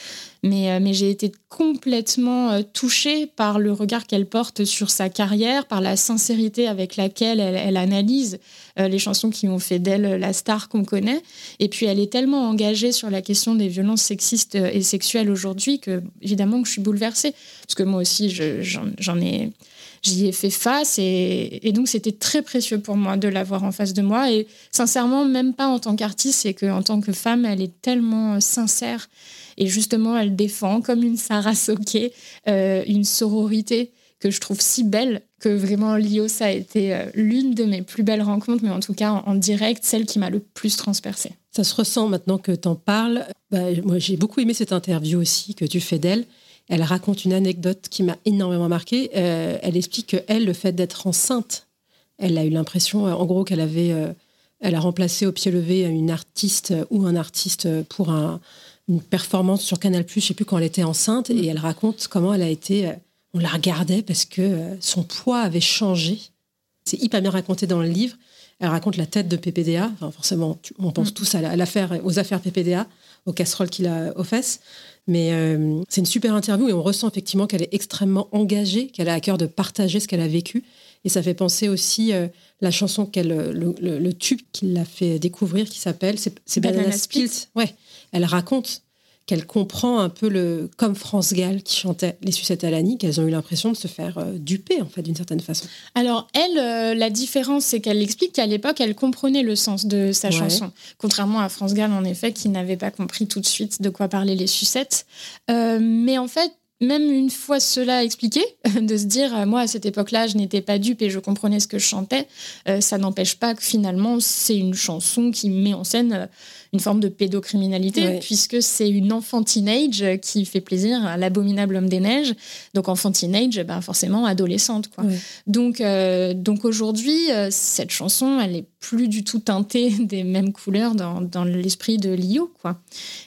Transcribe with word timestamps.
mais, 0.43 0.81
mais 0.81 0.93
j'ai 0.93 1.11
été 1.11 1.31
complètement 1.49 2.63
touchée 2.73 3.27
par 3.27 3.61
le 3.61 3.71
regard 3.71 4.07
qu'elle 4.09 4.27
porte 4.27 4.65
sur 4.65 4.91
sa 4.91 5.09
carrière, 5.09 5.67
par 5.67 5.81
la 5.81 5.97
sincérité 5.97 6.67
avec 6.67 6.97
laquelle 6.97 7.39
elle, 7.39 7.55
elle 7.55 7.77
analyse 7.77 8.41
les 8.77 8.99
chansons 8.99 9.31
qui 9.31 9.47
ont 9.47 9.61
fait 9.61 9.79
d'elle 9.79 10.19
la 10.19 10.33
star 10.33 10.69
qu'on 10.69 10.85
connaît. 10.85 11.23
Et 11.61 11.69
puis 11.69 11.87
elle 11.87 12.01
est 12.01 12.11
tellement 12.11 12.49
engagée 12.49 12.91
sur 12.91 13.09
la 13.09 13.23
question 13.23 13.55
des 13.55 13.69
violences 13.69 14.03
sexistes 14.03 14.57
et 14.57 14.83
sexuelles 14.83 15.31
aujourd'hui 15.31 15.79
que 15.79 16.03
évidemment 16.23 16.61
que 16.61 16.67
je 16.67 16.73
suis 16.73 16.83
bouleversée, 16.83 17.35
parce 17.65 17.77
que 17.77 17.85
moi 17.85 18.01
aussi 18.01 18.29
j'en 18.99 19.21
ai 19.21 19.53
j'y 20.03 20.27
ai 20.27 20.33
fait 20.33 20.51
face 20.51 20.99
et, 20.99 21.61
donc 21.73 21.89
c'était 21.89 22.13
très 22.13 22.43
précieux 22.43 22.81
pour 22.81 22.97
moi 22.97 23.17
de 23.17 23.29
l'avoir 23.29 23.63
en 23.63 23.73
face 23.73 23.93
de 23.93 24.03
moi 24.03 24.31
et 24.31 24.47
sincèrement 24.71 25.25
même 25.25 25.55
pas 25.55 25.69
en 25.69 25.79
tant 25.79 25.97
qu'artiste 25.97 26.41
c'est 26.41 26.55
qu'en 26.55 26.83
tant 26.83 27.01
que 27.01 27.13
femme 27.13 27.45
elle 27.45 27.63
est 27.63 27.81
tellement 27.81 28.41
sincère 28.41 29.09
et 29.57 29.67
justement 29.67 30.19
elle 30.19 30.35
défend 30.35 30.81
comme 30.81 31.03
une 31.03 31.17
Sarah 31.17 31.55
Soké 31.55 32.13
euh, 32.49 32.83
une 32.87 33.05
sororité 33.05 33.93
que 34.19 34.31
je 34.31 34.41
trouve 34.41 34.61
si 34.61 34.83
belle 34.83 35.23
que 35.41 35.49
vraiment 35.49 35.97
Lio 35.97 36.27
ça 36.27 36.47
a 36.47 36.51
été 36.51 36.95
euh, 36.95 37.05
l'une 37.15 37.55
de 37.55 37.65
mes 37.65 37.83
plus 37.83 38.03
belles 38.03 38.23
rencontres 38.23 38.65
mais 38.65 38.71
en 38.71 38.81
tout 38.81 38.95
cas 38.95 39.23
en, 39.25 39.35
direct 39.37 39.85
celle 39.85 40.07
qui 40.07 40.19
m'a 40.19 40.31
le 40.31 40.41
plus 40.41 40.77
transpercée. 40.77 41.33
Ça 41.53 41.65
se 41.65 41.75
ressent 41.75 42.09
maintenant 42.09 42.39
que 42.39 42.53
tu 42.53 42.67
en 42.67 42.77
parles. 42.77 43.27
Bah, 43.51 43.65
moi 43.85 43.99
j'ai 43.99 44.17
beaucoup 44.17 44.41
aimé 44.41 44.55
cette 44.55 44.73
interview 44.73 45.21
aussi 45.21 45.55
que 45.55 45.65
tu 45.65 45.81
fais 45.81 45.99
d'elle 45.99 46.25
elle 46.69 46.83
raconte 46.83 47.25
une 47.25 47.33
anecdote 47.33 47.89
qui 47.91 48.03
m'a 48.03 48.17
énormément 48.25 48.69
marquée. 48.69 49.11
Euh, 49.17 49.59
elle 49.63 49.77
explique 49.77 50.09
que 50.09 50.17
elle, 50.29 50.45
le 50.45 50.53
fait 50.53 50.73
d'être 50.73 51.07
enceinte, 51.07 51.67
elle 52.19 52.39
a 52.39 52.45
eu 52.45 52.51
l'impression, 52.51 53.07
euh, 53.07 53.13
en 53.13 53.27
gros, 53.27 53.45
qu'elle 53.45 53.61
avait, 53.61 53.93
euh, 53.93 54.13
elle 54.61 54.75
a 54.75 54.81
remplacé 54.81 55.27
au 55.27 55.33
pied 55.33 55.51
levé 55.51 55.83
une 55.83 56.11
artiste 56.11 56.75
ou 56.91 57.07
un 57.07 57.17
artiste 57.17 57.69
pour 57.85 58.11
une 58.89 59.01
performance 59.01 59.63
sur 59.63 59.79
Canal+. 59.81 60.05
Je 60.07 60.21
sais 60.21 60.35
plus 60.35 60.45
quand 60.45 60.59
elle 60.59 60.65
était 60.65 60.85
enceinte, 60.85 61.31
et 61.31 61.47
elle 61.47 61.59
raconte 61.59 62.07
comment 62.09 62.33
elle 62.33 62.43
a 62.43 62.49
été. 62.49 62.93
on 63.35 63.41
la 63.41 63.49
regardait 63.49 64.03
parce 64.03 64.25
que 64.25 64.77
son 64.79 65.03
poids 65.03 65.41
avait 65.41 65.61
changé. 65.61 66.21
C'est 66.85 67.03
hyper 67.03 67.23
bien 67.23 67.31
raconté 67.31 67.67
dans 67.67 67.83
le 67.83 67.89
livre. 67.89 68.17
Elle 68.63 68.69
raconte 68.69 68.97
la 68.97 69.07
tête 69.07 69.27
de 69.27 69.37
PPDA. 69.37 69.91
Enfin, 69.95 70.13
forcément, 70.13 70.57
on 70.79 70.93
pense 70.93 71.11
mm. 71.11 71.15
tous 71.15 71.35
à 71.35 71.57
l'affaire, 71.57 71.99
aux 72.05 72.21
affaires 72.21 72.41
PPDA, 72.41 72.87
aux 73.27 73.33
casseroles 73.33 73.69
qu'il 73.69 73.89
a 73.89 74.17
aux 74.17 74.23
fesses. 74.23 74.61
Mais 75.09 75.33
euh, 75.33 75.83
c'est 75.89 76.01
une 76.01 76.07
super 76.07 76.33
interview 76.37 76.69
et 76.69 76.73
on 76.73 76.81
ressent 76.81 77.09
effectivement 77.09 77.49
qu'elle 77.49 77.63
est 77.63 77.75
extrêmement 77.75 78.29
engagée, 78.31 78.87
qu'elle 78.87 79.09
a 79.09 79.15
à 79.15 79.21
cœur 79.21 79.37
de 79.37 79.47
partager 79.47 79.99
ce 79.99 80.07
qu'elle 80.07 80.21
a 80.21 80.29
vécu 80.29 80.63
Et 81.05 81.09
ça 81.09 81.25
fait 81.25 81.35
penser 81.35 81.69
aussi 81.69 82.13
euh, 82.13 82.29
la 82.61 82.71
chanson 82.71 83.05
qu'elle, 83.05 83.29
le, 83.29 83.75
le, 83.81 84.15
tube 84.15 84.39
qui 84.53 84.67
l'a 84.67 84.85
fait 84.85 85.19
découvrir, 85.19 85.69
qui 85.69 85.81
s'appelle 85.81 86.21
c'est, 86.21 86.61
Banana, 86.61 86.93
Split. 86.93 87.49
Ouais, 87.57 87.75
elle 88.13 88.25
raconte 88.25 88.83
qu'elle 89.27 89.47
comprend 89.47 90.01
un 90.01 90.09
peu 90.09 90.29
le 90.29 90.71
comme 90.77 90.95
France 90.95 91.33
Gall 91.33 91.63
qui 91.63 91.77
chantait 91.77 92.17
les 92.23 92.33
sucettes 92.33 92.65
à 92.65 92.71
l'année, 92.71 92.97
qu'elles 92.97 93.21
ont 93.21 93.27
eu 93.27 93.31
l'impression 93.31 93.71
de 93.71 93.77
se 93.77 93.89
faire 93.89 94.19
euh, 94.19 94.33
duper 94.37 94.81
en 94.83 94.87
fait 94.87 95.03
d'une 95.03 95.17
certaine 95.17 95.41
façon. 95.41 95.67
Alors 95.95 96.29
elle, 96.35 96.59
euh, 96.59 96.95
la 96.95 97.11
différence 97.11 97.65
c'est 97.65 97.81
qu'elle 97.81 98.03
explique 98.03 98.33
qu'à 98.33 98.47
l'époque 98.47 98.81
elle 98.81 98.95
comprenait 98.95 99.43
le 99.43 99.57
sens 99.57 99.87
de 99.87 100.13
sa 100.13 100.31
chanson, 100.31 100.73
contrairement 100.99 101.41
à 101.41 101.49
France 101.49 101.75
Gall 101.75 101.93
en 101.93 102.05
effet 102.05 102.33
qui 102.33 102.49
n'avait 102.49 102.77
pas 102.77 102.91
compris 102.91 103.27
tout 103.27 103.41
de 103.41 103.47
suite 103.47 103.81
de 103.81 103.91
quoi 103.91 104.09
parlaient 104.09 104.35
les 104.35 104.47
sucettes. 104.47 105.07
mais 105.49 106.19
en 106.19 106.29
fait 106.29 106.53
même 106.83 107.11
une 107.11 107.31
fois 107.31 107.61
cela 107.61 108.05
expliqué, 108.05 108.45
de 108.81 108.97
se 108.97 109.05
dire, 109.05 109.35
euh, 109.35 109.47
moi, 109.47 109.61
à 109.61 109.67
cette 109.67 109.87
époque-là, 109.87 110.27
je 110.27 110.37
n'étais 110.37 110.61
pas 110.61 110.79
dupe 110.79 111.01
et 111.01 111.11
je 111.11 111.19
comprenais 111.19 111.61
ce 111.61 111.69
que 111.69 111.79
je 111.79 111.87
chantais, 111.87 112.27
euh, 112.69 112.81
ça 112.81 112.99
n'empêche 112.99 113.37
pas 113.37 113.55
que 113.55 113.63
finalement, 113.63 114.19
c'est 114.21 114.59
une 114.59 114.75
chanson 114.75 115.31
qui 115.31 115.49
met 115.49 115.75
en 115.75 115.85
scène 115.85 116.13
euh, 116.13 116.27
une 116.73 116.81
forme 116.81 117.01
de 117.01 117.09
pédocriminalité, 117.09 118.19
puisque 118.21 118.63
c'est 118.63 118.89
une 118.89 119.13
enfant 119.13 119.43
teenage 119.43 120.05
qui 120.23 120.45
fait 120.45 120.61
plaisir 120.61 121.05
à 121.05 121.17
l'abominable 121.17 121.77
homme 121.77 121.89
des 121.89 122.01
neiges. 122.01 122.35
Donc 122.75 122.89
enfant 122.89 123.13
teenage, 123.13 123.63
ben 123.63 123.81
forcément 123.81 124.25
adolescente. 124.25 124.89
Quoi. 124.89 125.05
Donc, 125.47 125.83
donc 126.37 126.65
aujourd'hui, 126.65 127.29
cette 127.51 127.91
chanson, 127.91 128.41
elle 128.41 128.57
est 128.57 128.65
plus 128.83 129.09
du 129.09 129.25
tout 129.25 129.39
teintée 129.39 129.91
des 130.01 130.25
mêmes 130.25 130.53
couleurs 130.53 130.95
dans, 130.95 131.21
dans 131.21 131.45
l'esprit 131.45 131.97
de 131.99 132.11
Lio. 132.11 132.53
Quoi. 132.61 132.79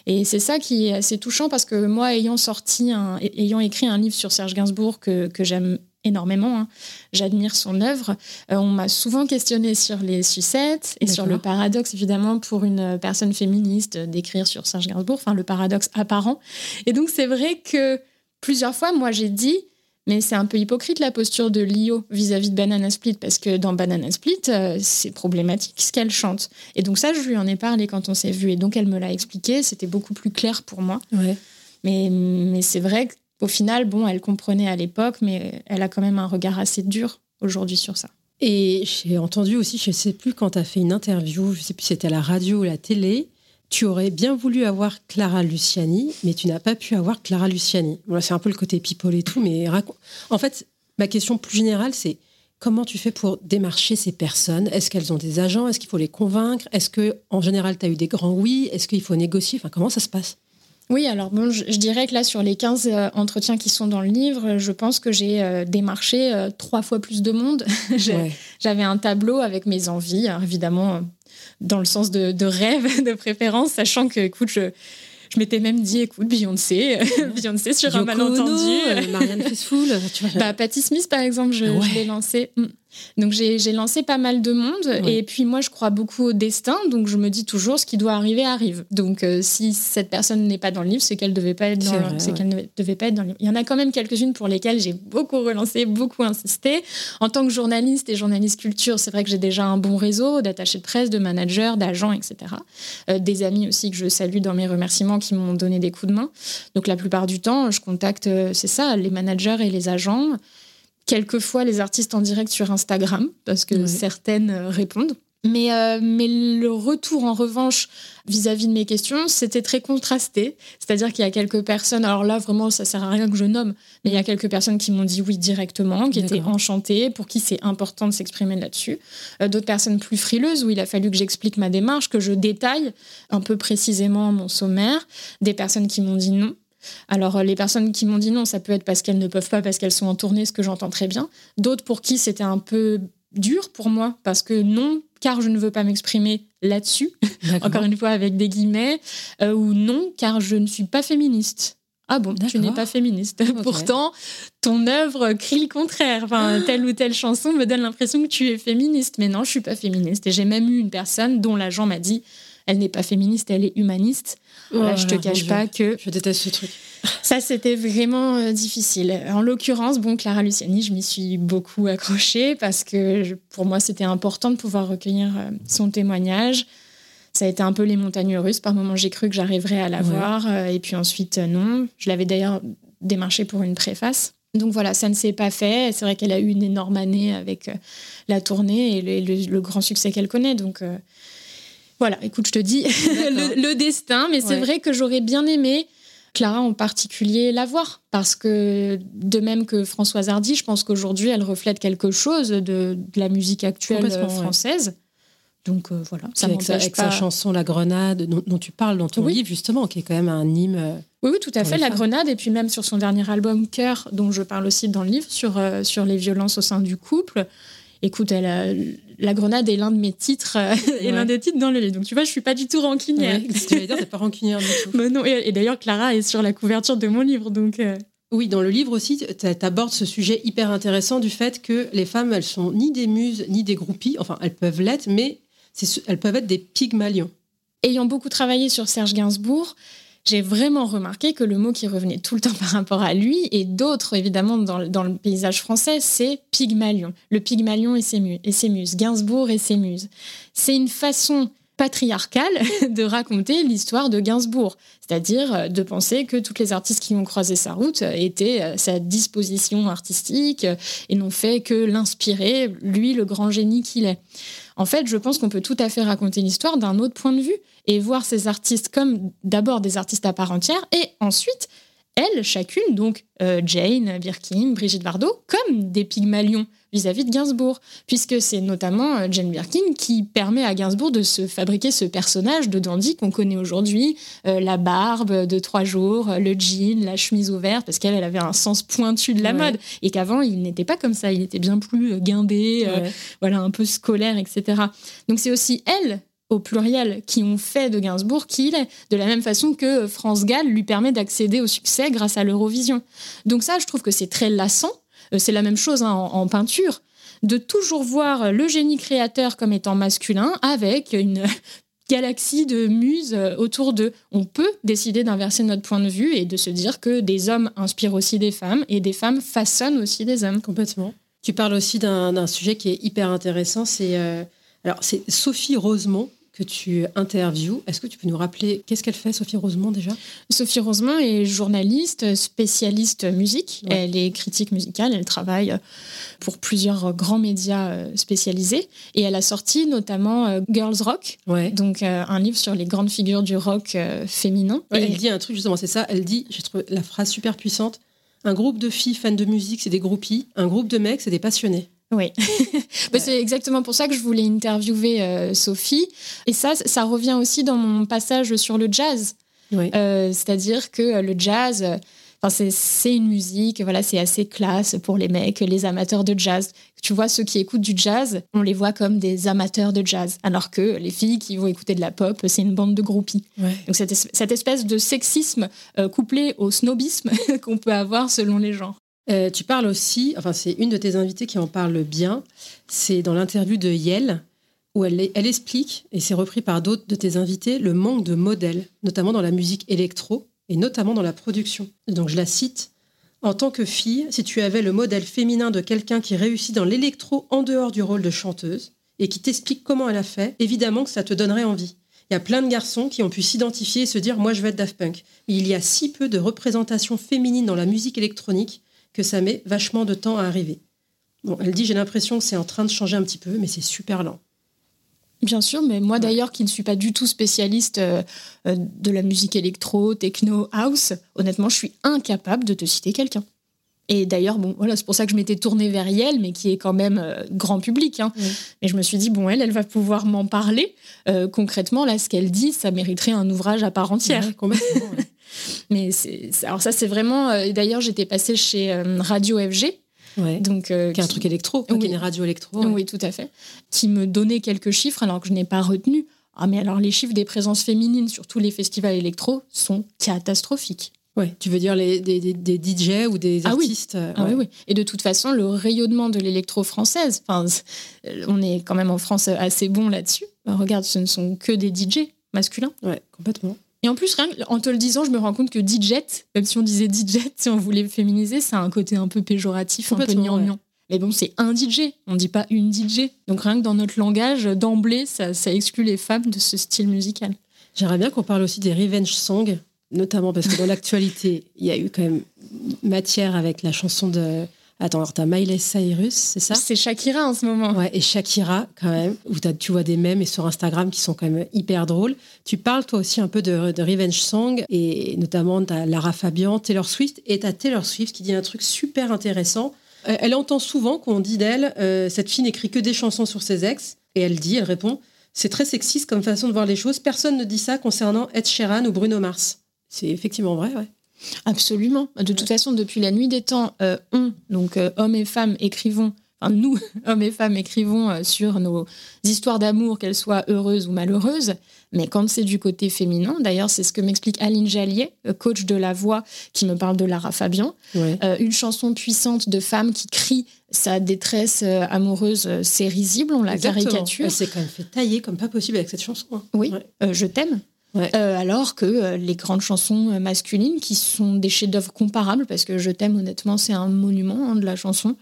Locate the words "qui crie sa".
530.13-531.19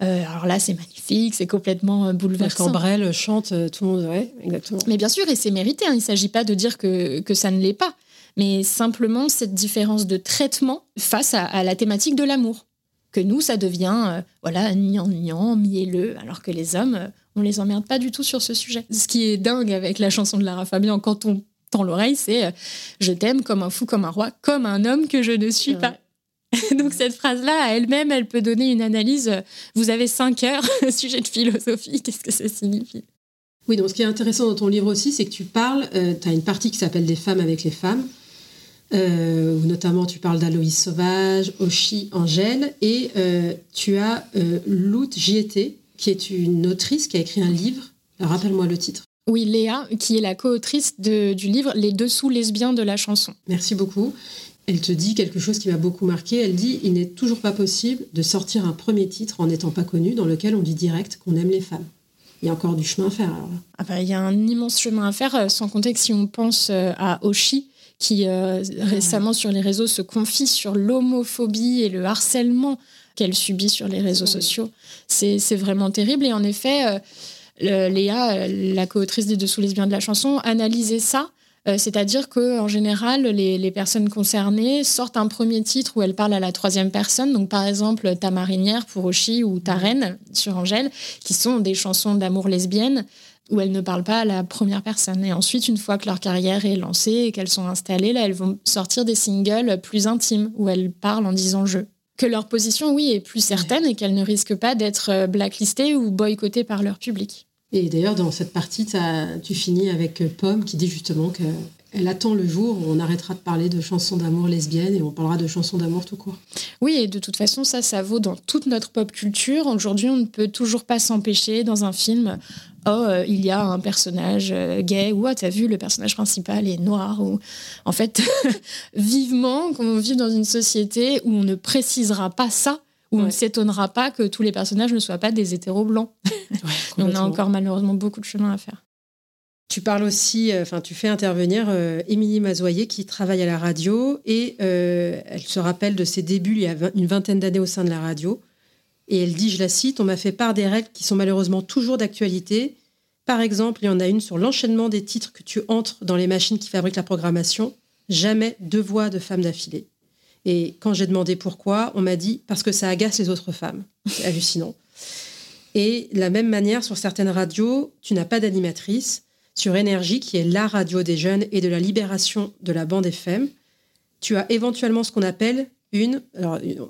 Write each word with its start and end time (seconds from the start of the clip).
alors 0.00 0.46
là, 0.46 0.58
c'est 0.58 0.74
magnifique, 0.74 1.34
c'est 1.34 1.46
complètement 1.46 2.12
bouleversant. 2.12 2.66
Quand 2.66 2.70
Brel 2.70 3.12
chante, 3.12 3.52
tout 3.72 3.84
le 3.84 3.90
monde, 3.90 4.04
ouais, 4.04 4.32
exactement. 4.44 4.80
Mais 4.86 4.96
bien 4.96 5.08
sûr, 5.08 5.28
et 5.28 5.36
c'est 5.36 5.50
mérité. 5.50 5.86
Hein, 5.86 5.92
il 5.92 5.96
ne 5.96 6.02
s'agit 6.02 6.28
pas 6.28 6.44
de 6.44 6.54
dire 6.54 6.76
que, 6.76 7.20
que 7.20 7.34
ça 7.34 7.50
ne 7.50 7.60
l'est 7.60 7.72
pas, 7.72 7.94
mais 8.36 8.62
simplement 8.62 9.28
cette 9.28 9.54
différence 9.54 10.06
de 10.06 10.16
traitement 10.16 10.84
face 10.98 11.34
à, 11.34 11.62
la 11.64 11.74
thématique 11.74 12.14
de 12.14 12.24
l'amour. 12.24 12.66
Que 13.10 13.20
nous, 13.20 13.40
ça 13.40 13.56
devient, 13.56 14.22
voilà, 14.42 14.74
nian 14.74 15.56
mielleux, 15.56 16.16
alors 16.20 16.42
que 16.42 16.50
les 16.50 16.76
hommes, 16.76 17.10
on 17.36 17.40
les 17.40 17.58
emmerde 17.58 17.86
pas 17.86 17.98
du 17.98 18.10
tout 18.10 18.22
sur 18.22 18.42
ce 18.42 18.52
sujet. 18.52 18.84
Ce 18.90 19.08
qui 19.08 19.24
est 19.24 19.38
dingue 19.38 19.72
avec 19.72 19.98
la 19.98 20.10
chanson 20.10 20.36
de 20.36 20.44
Lara 20.44 20.66
Fabian, 20.66 20.98
quand 21.00 21.24
on 21.24 21.42
dans 21.72 21.82
l'oreille, 21.82 22.16
c'est 22.16 22.46
euh, 22.46 22.50
je 23.00 23.12
t'aime 23.12 23.42
comme 23.42 23.62
un 23.62 23.70
fou, 23.70 23.86
comme 23.86 24.04
un 24.04 24.10
roi, 24.10 24.30
comme 24.42 24.66
un 24.66 24.84
homme 24.84 25.08
que 25.08 25.22
je 25.22 25.32
ne 25.32 25.50
suis 25.50 25.76
pas. 25.76 25.96
Donc 26.78 26.92
cette 26.94 27.14
phrase-là, 27.14 27.64
à 27.64 27.74
elle-même, 27.74 28.10
elle 28.10 28.26
peut 28.26 28.42
donner 28.42 28.72
une 28.72 28.82
analyse. 28.82 29.28
Euh, 29.28 29.40
vous 29.74 29.90
avez 29.90 30.06
cinq 30.06 30.42
heures, 30.44 30.64
sujet 30.90 31.20
de 31.20 31.28
philosophie, 31.28 32.00
qu'est-ce 32.00 32.20
que 32.20 32.32
ça 32.32 32.48
signifie? 32.48 33.04
Oui, 33.66 33.76
donc 33.76 33.90
ce 33.90 33.94
qui 33.94 34.00
est 34.00 34.06
intéressant 34.06 34.46
dans 34.46 34.54
ton 34.54 34.68
livre 34.68 34.86
aussi, 34.86 35.12
c'est 35.12 35.26
que 35.26 35.30
tu 35.30 35.44
parles, 35.44 35.86
euh, 35.94 36.14
tu 36.18 36.28
as 36.28 36.32
une 36.32 36.42
partie 36.42 36.70
qui 36.70 36.78
s'appelle 36.78 37.04
Des 37.04 37.16
femmes 37.16 37.40
avec 37.40 37.64
les 37.64 37.70
femmes, 37.70 38.06
où 38.92 39.66
notamment 39.66 40.06
tu 40.06 40.18
parles 40.18 40.38
d'Aloïse 40.38 40.78
Sauvage, 40.78 41.52
Oshi, 41.58 42.08
Angèle, 42.12 42.72
et 42.80 43.10
tu 43.74 43.98
as 43.98 44.26
Lout 44.66 45.10
Jiete, 45.14 45.74
qui 45.98 46.08
est 46.08 46.30
une 46.30 46.66
autrice 46.66 47.06
qui 47.06 47.18
a 47.18 47.20
écrit 47.20 47.42
un 47.42 47.50
livre. 47.50 47.82
Rappelle-moi 48.18 48.66
le 48.66 48.78
titre. 48.78 49.04
Oui, 49.28 49.44
Léa, 49.44 49.86
qui 50.00 50.16
est 50.16 50.20
la 50.20 50.34
co-autrice 50.34 50.98
du 50.98 51.34
livre 51.34 51.72
Les 51.74 51.92
dessous 51.92 52.30
lesbiens 52.30 52.72
de 52.72 52.82
la 52.82 52.96
chanson. 52.96 53.34
Merci 53.46 53.74
beaucoup. 53.74 54.14
Elle 54.66 54.80
te 54.80 54.92
dit 54.92 55.14
quelque 55.14 55.38
chose 55.38 55.58
qui 55.58 55.68
m'a 55.68 55.76
beaucoup 55.76 56.06
marqué. 56.06 56.40
Elle 56.40 56.54
dit 56.54 56.80
Il 56.82 56.94
n'est 56.94 57.06
toujours 57.06 57.40
pas 57.40 57.52
possible 57.52 58.04
de 58.12 58.22
sortir 58.22 58.66
un 58.66 58.72
premier 58.72 59.08
titre 59.08 59.40
en 59.40 59.46
n'étant 59.46 59.70
pas 59.70 59.84
connu 59.84 60.14
dans 60.14 60.24
lequel 60.24 60.54
on 60.54 60.62
dit 60.62 60.74
direct 60.74 61.18
qu'on 61.24 61.36
aime 61.36 61.50
les 61.50 61.60
femmes. 61.60 61.84
Il 62.42 62.46
y 62.46 62.48
a 62.48 62.52
encore 62.52 62.74
du 62.74 62.84
chemin 62.84 63.08
à 63.08 63.10
faire 63.10 63.34
alors 63.34 63.50
ah 63.78 63.84
bah, 63.84 64.00
il 64.00 64.08
y 64.08 64.12
a 64.12 64.20
un 64.20 64.46
immense 64.46 64.80
chemin 64.80 65.08
à 65.08 65.12
faire, 65.12 65.34
euh, 65.34 65.48
sans 65.48 65.68
compter 65.68 65.92
que 65.92 65.98
si 65.98 66.12
on 66.12 66.26
pense 66.26 66.68
euh, 66.70 66.92
à 66.96 67.18
Oshi, 67.24 67.68
qui 67.98 68.28
euh, 68.28 68.62
ah 68.80 68.84
récemment 68.84 69.32
sur 69.32 69.50
les 69.50 69.60
réseaux 69.60 69.88
se 69.88 70.02
confie 70.02 70.46
sur 70.46 70.74
l'homophobie 70.74 71.82
et 71.82 71.88
le 71.88 72.04
harcèlement 72.04 72.78
qu'elle 73.16 73.34
subit 73.34 73.68
sur 73.68 73.88
les 73.88 74.00
réseaux 74.00 74.26
sociaux, 74.26 74.70
c'est 75.08 75.56
vraiment 75.56 75.90
terrible. 75.90 76.24
Et 76.24 76.32
en 76.32 76.44
effet, 76.44 77.00
Léa, 77.60 78.46
la 78.48 78.86
co-autrice 78.86 79.26
des 79.26 79.36
Dessous 79.36 79.60
lesbiens 79.60 79.86
de 79.86 79.92
la 79.92 80.00
chanson, 80.00 80.38
analysait 80.44 80.98
ça. 80.98 81.30
Euh, 81.68 81.76
c'est-à-dire 81.76 82.28
qu'en 82.28 82.68
général, 82.68 83.22
les, 83.22 83.70
personnes 83.70 84.08
concernées 84.08 84.84
sortent 84.84 85.16
un 85.16 85.26
premier 85.26 85.62
titre 85.62 85.96
où 85.96 86.02
elles 86.02 86.14
parlent 86.14 86.32
à 86.32 86.40
la 86.40 86.52
troisième 86.52 86.90
personne. 86.90 87.32
Donc, 87.32 87.48
par 87.48 87.66
exemple, 87.66 88.16
Ta 88.16 88.30
marinière 88.30 88.86
pour 88.86 89.04
Oshi 89.04 89.44
ou 89.44 89.60
Ta 89.60 89.74
reine 89.74 90.18
sur 90.32 90.56
Angèle, 90.56 90.90
qui 91.24 91.34
sont 91.34 91.58
des 91.58 91.74
chansons 91.74 92.14
d'amour 92.14 92.48
lesbienne 92.48 93.04
où 93.50 93.60
elles 93.60 93.72
ne 93.72 93.80
parlent 93.80 94.04
pas 94.04 94.20
à 94.20 94.24
la 94.24 94.44
première 94.44 94.82
personne. 94.82 95.24
Et 95.24 95.32
ensuite, 95.32 95.68
une 95.68 95.78
fois 95.78 95.98
que 95.98 96.06
leur 96.06 96.20
carrière 96.20 96.64
est 96.64 96.76
lancée 96.76 97.12
et 97.12 97.32
qu'elles 97.32 97.48
sont 97.48 97.66
installées, 97.66 98.12
là, 98.12 98.24
elles 98.24 98.34
vont 98.34 98.58
sortir 98.64 99.04
des 99.04 99.14
singles 99.14 99.80
plus 99.82 100.06
intimes 100.06 100.52
où 100.56 100.68
elles 100.68 100.90
parlent 100.92 101.26
en 101.26 101.32
disant 101.32 101.66
je 101.66 101.80
que 102.18 102.26
leur 102.26 102.48
position, 102.48 102.92
oui, 102.92 103.12
est 103.12 103.20
plus 103.20 103.42
certaine 103.42 103.86
et 103.86 103.94
qu'elles 103.94 104.14
ne 104.14 104.24
risquent 104.24 104.56
pas 104.56 104.74
d'être 104.74 105.10
euh, 105.10 105.26
blacklistées 105.28 105.94
ou 105.94 106.10
boycottées 106.10 106.64
par 106.64 106.82
leur 106.82 106.98
public. 106.98 107.47
Et 107.72 107.88
d'ailleurs, 107.88 108.14
dans 108.14 108.30
cette 108.30 108.52
partie, 108.52 108.86
tu 109.42 109.54
finis 109.54 109.90
avec 109.90 110.22
Pomme 110.36 110.64
qui 110.64 110.78
dit 110.78 110.88
justement 110.88 111.28
qu'elle 111.28 112.08
attend 112.08 112.32
le 112.32 112.46
jour 112.48 112.78
où 112.78 112.90
on 112.90 112.98
arrêtera 112.98 113.34
de 113.34 113.40
parler 113.40 113.68
de 113.68 113.82
chansons 113.82 114.16
d'amour 114.16 114.48
lesbiennes 114.48 114.94
et 114.94 115.02
on 115.02 115.10
parlera 115.10 115.36
de 115.36 115.46
chansons 115.46 115.76
d'amour 115.76 116.06
tout 116.06 116.16
court. 116.16 116.36
Oui, 116.80 116.94
et 116.94 117.08
de 117.08 117.18
toute 117.18 117.36
façon, 117.36 117.64
ça, 117.64 117.82
ça 117.82 118.02
vaut 118.02 118.20
dans 118.20 118.36
toute 118.36 118.66
notre 118.66 118.90
pop 118.90 119.12
culture. 119.12 119.66
Aujourd'hui, 119.66 120.08
on 120.08 120.16
ne 120.16 120.24
peut 120.24 120.48
toujours 120.48 120.84
pas 120.84 120.98
s'empêcher 120.98 121.62
dans 121.62 121.84
un 121.84 121.92
film. 121.92 122.38
Oh, 122.86 122.90
euh, 122.90 123.24
il 123.28 123.44
y 123.44 123.50
a 123.50 123.62
un 123.62 123.80
personnage 123.80 124.48
euh, 124.50 124.80
gay, 124.80 125.12
ou 125.12 125.28
oh, 125.28 125.34
t'as 125.34 125.50
vu, 125.50 125.68
le 125.68 125.76
personnage 125.76 126.14
principal 126.14 126.66
est 126.66 126.78
noir. 126.78 127.20
Ou... 127.20 127.38
En 127.84 127.92
fait, 127.92 128.22
vivement 128.94 129.74
qu'on 129.74 129.98
vive 129.98 130.16
dans 130.16 130.30
une 130.30 130.44
société 130.44 131.20
où 131.24 131.32
on 131.32 131.44
ne 131.44 131.54
précisera 131.54 132.30
pas 132.30 132.48
ça, 132.48 132.80
où 133.10 133.20
on 133.20 133.24
ne 133.24 133.30
s'étonnera 133.30 133.88
pas 133.88 134.10
que 134.10 134.24
tous 134.24 134.42
les 134.42 134.52
personnages 134.52 134.92
ne 134.92 134.98
soient 134.98 135.18
pas 135.18 135.32
des 135.32 135.54
hétéros 135.54 135.84
blancs. 135.84 136.10
on 136.98 137.14
a 137.14 137.20
encore 137.20 137.48
malheureusement 137.48 137.94
beaucoup 137.94 138.20
de 138.20 138.24
chemin 138.24 138.52
à 138.52 138.58
faire. 138.58 138.84
Tu 139.68 139.82
parles 139.82 140.02
aussi, 140.02 140.50
euh, 140.50 140.62
enfin, 140.62 140.80
tu 140.80 140.94
fais 140.94 141.08
intervenir 141.08 141.66
euh, 141.68 142.00
Émilie 142.08 142.40
Mazoyer 142.40 142.86
qui 142.86 143.04
travaille 143.04 143.42
à 143.42 143.46
la 143.46 143.58
radio 143.58 144.18
et 144.24 144.56
euh, 144.62 145.20
elle 145.26 145.42
se 145.42 145.60
rappelle 145.60 145.94
de 145.94 146.04
ses 146.04 146.22
débuts 146.22 146.52
il 146.52 146.62
y 146.62 146.66
a 146.66 146.74
une 146.94 147.06
vingtaine 147.06 147.38
d'années 147.38 147.58
au 147.58 147.66
sein 147.66 147.84
de 147.84 147.90
la 147.90 148.00
radio. 148.00 148.40
Et 149.08 149.22
elle 149.22 149.34
dit, 149.34 149.50
je 149.50 149.58
la 149.58 149.68
cite, 149.68 150.00
on 150.00 150.04
m'a 150.04 150.16
fait 150.16 150.32
part 150.32 150.54
des 150.54 150.66
règles 150.66 150.88
qui 150.92 151.04
sont 151.04 151.16
malheureusement 151.16 151.60
toujours 151.60 151.98
d'actualité. 151.98 152.76
Par 153.26 153.40
exemple, 153.40 153.80
il 153.82 153.86
y 153.86 153.90
en 153.90 154.00
a 154.00 154.06
une 154.06 154.20
sur 154.20 154.38
l'enchaînement 154.38 154.88
des 154.88 155.04
titres 155.04 155.32
que 155.32 155.42
tu 155.42 155.60
entres 155.68 155.98
dans 156.02 156.16
les 156.16 156.26
machines 156.26 156.58
qui 156.58 156.70
fabriquent 156.70 156.96
la 156.96 157.02
programmation. 157.02 157.74
Jamais 158.08 158.56
deux 158.60 158.80
voix 158.80 159.10
de 159.10 159.18
femmes 159.18 159.42
d'affilée. 159.42 159.86
Et 160.50 160.78
quand 160.80 160.94
j'ai 160.94 161.06
demandé 161.06 161.36
pourquoi, 161.36 161.92
on 161.94 162.00
m'a 162.00 162.16
dit 162.16 162.40
parce 162.46 162.62
que 162.62 162.72
ça 162.72 162.88
agace 162.88 163.18
les 163.18 163.28
autres 163.28 163.52
femmes. 163.52 163.84
C'est 164.06 164.24
hallucinant. 164.24 164.74
Et 165.74 166.08
de 166.14 166.18
la 166.18 166.30
même 166.30 166.48
manière, 166.48 166.82
sur 166.82 166.96
certaines 166.96 167.28
radios, 167.28 167.92
tu 168.00 168.14
n'as 168.14 168.24
pas 168.24 168.40
d'animatrice. 168.40 169.24
Sur 169.54 169.76
Énergie, 169.76 170.20
qui 170.20 170.38
est 170.38 170.44
la 170.44 170.66
radio 170.66 171.02
des 171.02 171.18
jeunes 171.18 171.44
et 171.52 171.60
de 171.60 171.68
la 171.68 171.78
libération 171.78 172.54
de 172.62 172.72
la 172.72 172.86
bande 172.86 173.04
FM, 173.04 173.48
tu 174.22 174.36
as 174.36 174.50
éventuellement 174.50 175.04
ce 175.04 175.12
qu'on 175.12 175.22
appelle 175.22 175.68
une, 175.92 176.22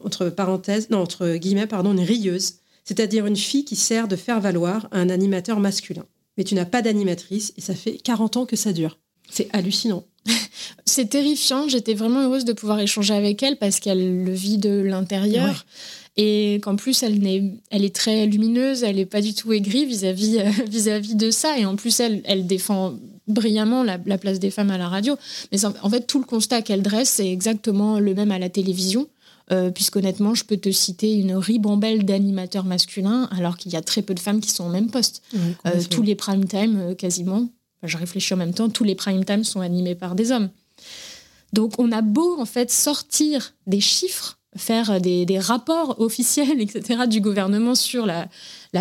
entre 0.05 0.29
parenthèses, 0.29 0.88
non, 0.90 0.99
entre 0.99 1.35
guillemets, 1.35 1.66
pardon, 1.66 1.92
une 1.92 2.01
rieuse, 2.01 2.59
c'est-à-dire 2.85 3.27
une 3.27 3.37
fille 3.37 3.64
qui 3.64 3.75
sert 3.75 4.07
de 4.07 4.14
faire 4.14 4.40
valoir 4.40 4.87
à 4.92 5.01
un 5.01 5.11
animateur 5.11 5.59
masculin. 5.59 6.07
Mais 6.37 6.44
tu 6.44 6.55
n'as 6.55 6.64
pas 6.64 6.81
d'animatrice 6.81 7.53
et 7.57 7.61
ça 7.61 7.75
fait 7.75 7.97
40 7.97 8.37
ans 8.37 8.47
que 8.47 8.55
ça 8.55 8.73
dure. 8.73 9.01
C'est 9.29 9.49
hallucinant. 9.53 10.05
C'est 10.85 11.11
terrifiant. 11.11 11.69
J'étais 11.69 11.95
vraiment 11.95 12.23
heureuse 12.23 12.45
de 12.45 12.53
pouvoir 12.53 12.81
échanger 12.81 13.14
avec 13.14 13.43
elle 13.43 13.57
parce 13.57 13.81
qu'elle 13.81 14.25
le 14.25 14.33
vit 14.33 14.59
de 14.59 14.71
l'intérieur. 14.71 15.64
Et 16.17 16.59
qu'en 16.62 16.75
plus, 16.75 17.05
elle 17.05 17.25
est, 17.25 17.45
elle 17.71 17.85
est 17.85 17.95
très 17.95 18.27
lumineuse, 18.27 18.83
elle 18.83 18.97
n'est 18.97 19.07
pas 19.07 19.21
du 19.21 19.35
tout 19.35 19.53
aigrie 19.53 19.87
vis-à-vis 19.87 20.38
euh, 20.38 20.51
vis-à-vis 20.69 21.14
de 21.14 21.31
ça. 21.31 21.59
Et 21.59 21.64
en 21.64 21.77
plus, 21.77 22.01
elle, 22.01 22.23
elle 22.25 22.47
défend 22.47 22.95
brillamment 23.29 23.85
la, 23.85 23.99
place 24.19 24.41
des 24.41 24.51
femmes 24.51 24.71
à 24.71 24.79
la 24.79 24.88
radio. 24.88 25.17
Mais 25.53 25.64
en 25.64 25.91
fait, 25.91 26.07
tout 26.07 26.19
le 26.19 26.25
constat 26.25 26.62
qu'elle 26.62 26.83
dresse, 26.83 27.11
c'est 27.11 27.31
exactement 27.31 28.01
le 28.01 28.14
même 28.14 28.33
à 28.33 28.38
la 28.38 28.49
télévision. 28.49 29.09
Euh, 29.51 29.71
puisqu'honnêtement, 29.71 30.35
je 30.35 30.45
peux 30.45 30.59
te 30.59 30.71
citer 30.71 31.14
une 31.14 31.35
ribambelle 31.35 32.05
d'animateurs 32.05 32.64
masculins, 32.64 33.31
alors 33.31 33.57
qu'il 33.57 33.73
y 33.73 33.77
a 33.77 33.81
très 33.81 34.03
peu 34.03 34.12
de 34.12 34.21
femmes 34.21 34.41
qui 34.41 34.51
sont 34.51 34.67
au 34.67 34.69
même 34.69 34.91
poste. 34.91 35.23
Euh, 35.64 35.81
tous 35.88 36.03
les 36.03 36.14
prime 36.14 36.45
time, 36.45 36.79
euh, 36.79 36.95
quasiment, 36.95 37.49
je 37.83 37.97
réfléchis 37.97 38.35
en 38.35 38.38
même 38.38 38.55
temps, 38.55 38.69
tous 38.69 38.85
les 38.85 38.95
prime 38.95 39.25
time 39.25 39.45
sont 39.45 39.61
animés 39.61 39.95
par 39.95 40.14
des 40.14 40.33
hommes. 40.33 40.51
Donc 41.53 41.75
on 41.79 41.93
a 41.93 42.03
beau 42.03 42.38
en 42.38 42.45
fait 42.45 42.71
sortir 42.71 43.55
des 43.67 43.81
chiffres, 43.81 44.38
faire 44.57 45.01
des, 45.01 45.38
rapports 45.38 46.01
officiels, 46.01 46.61
etc. 46.61 47.07
du 47.09 47.21
gouvernement 47.21 47.75
sur 47.75 48.07
la, 48.07 48.29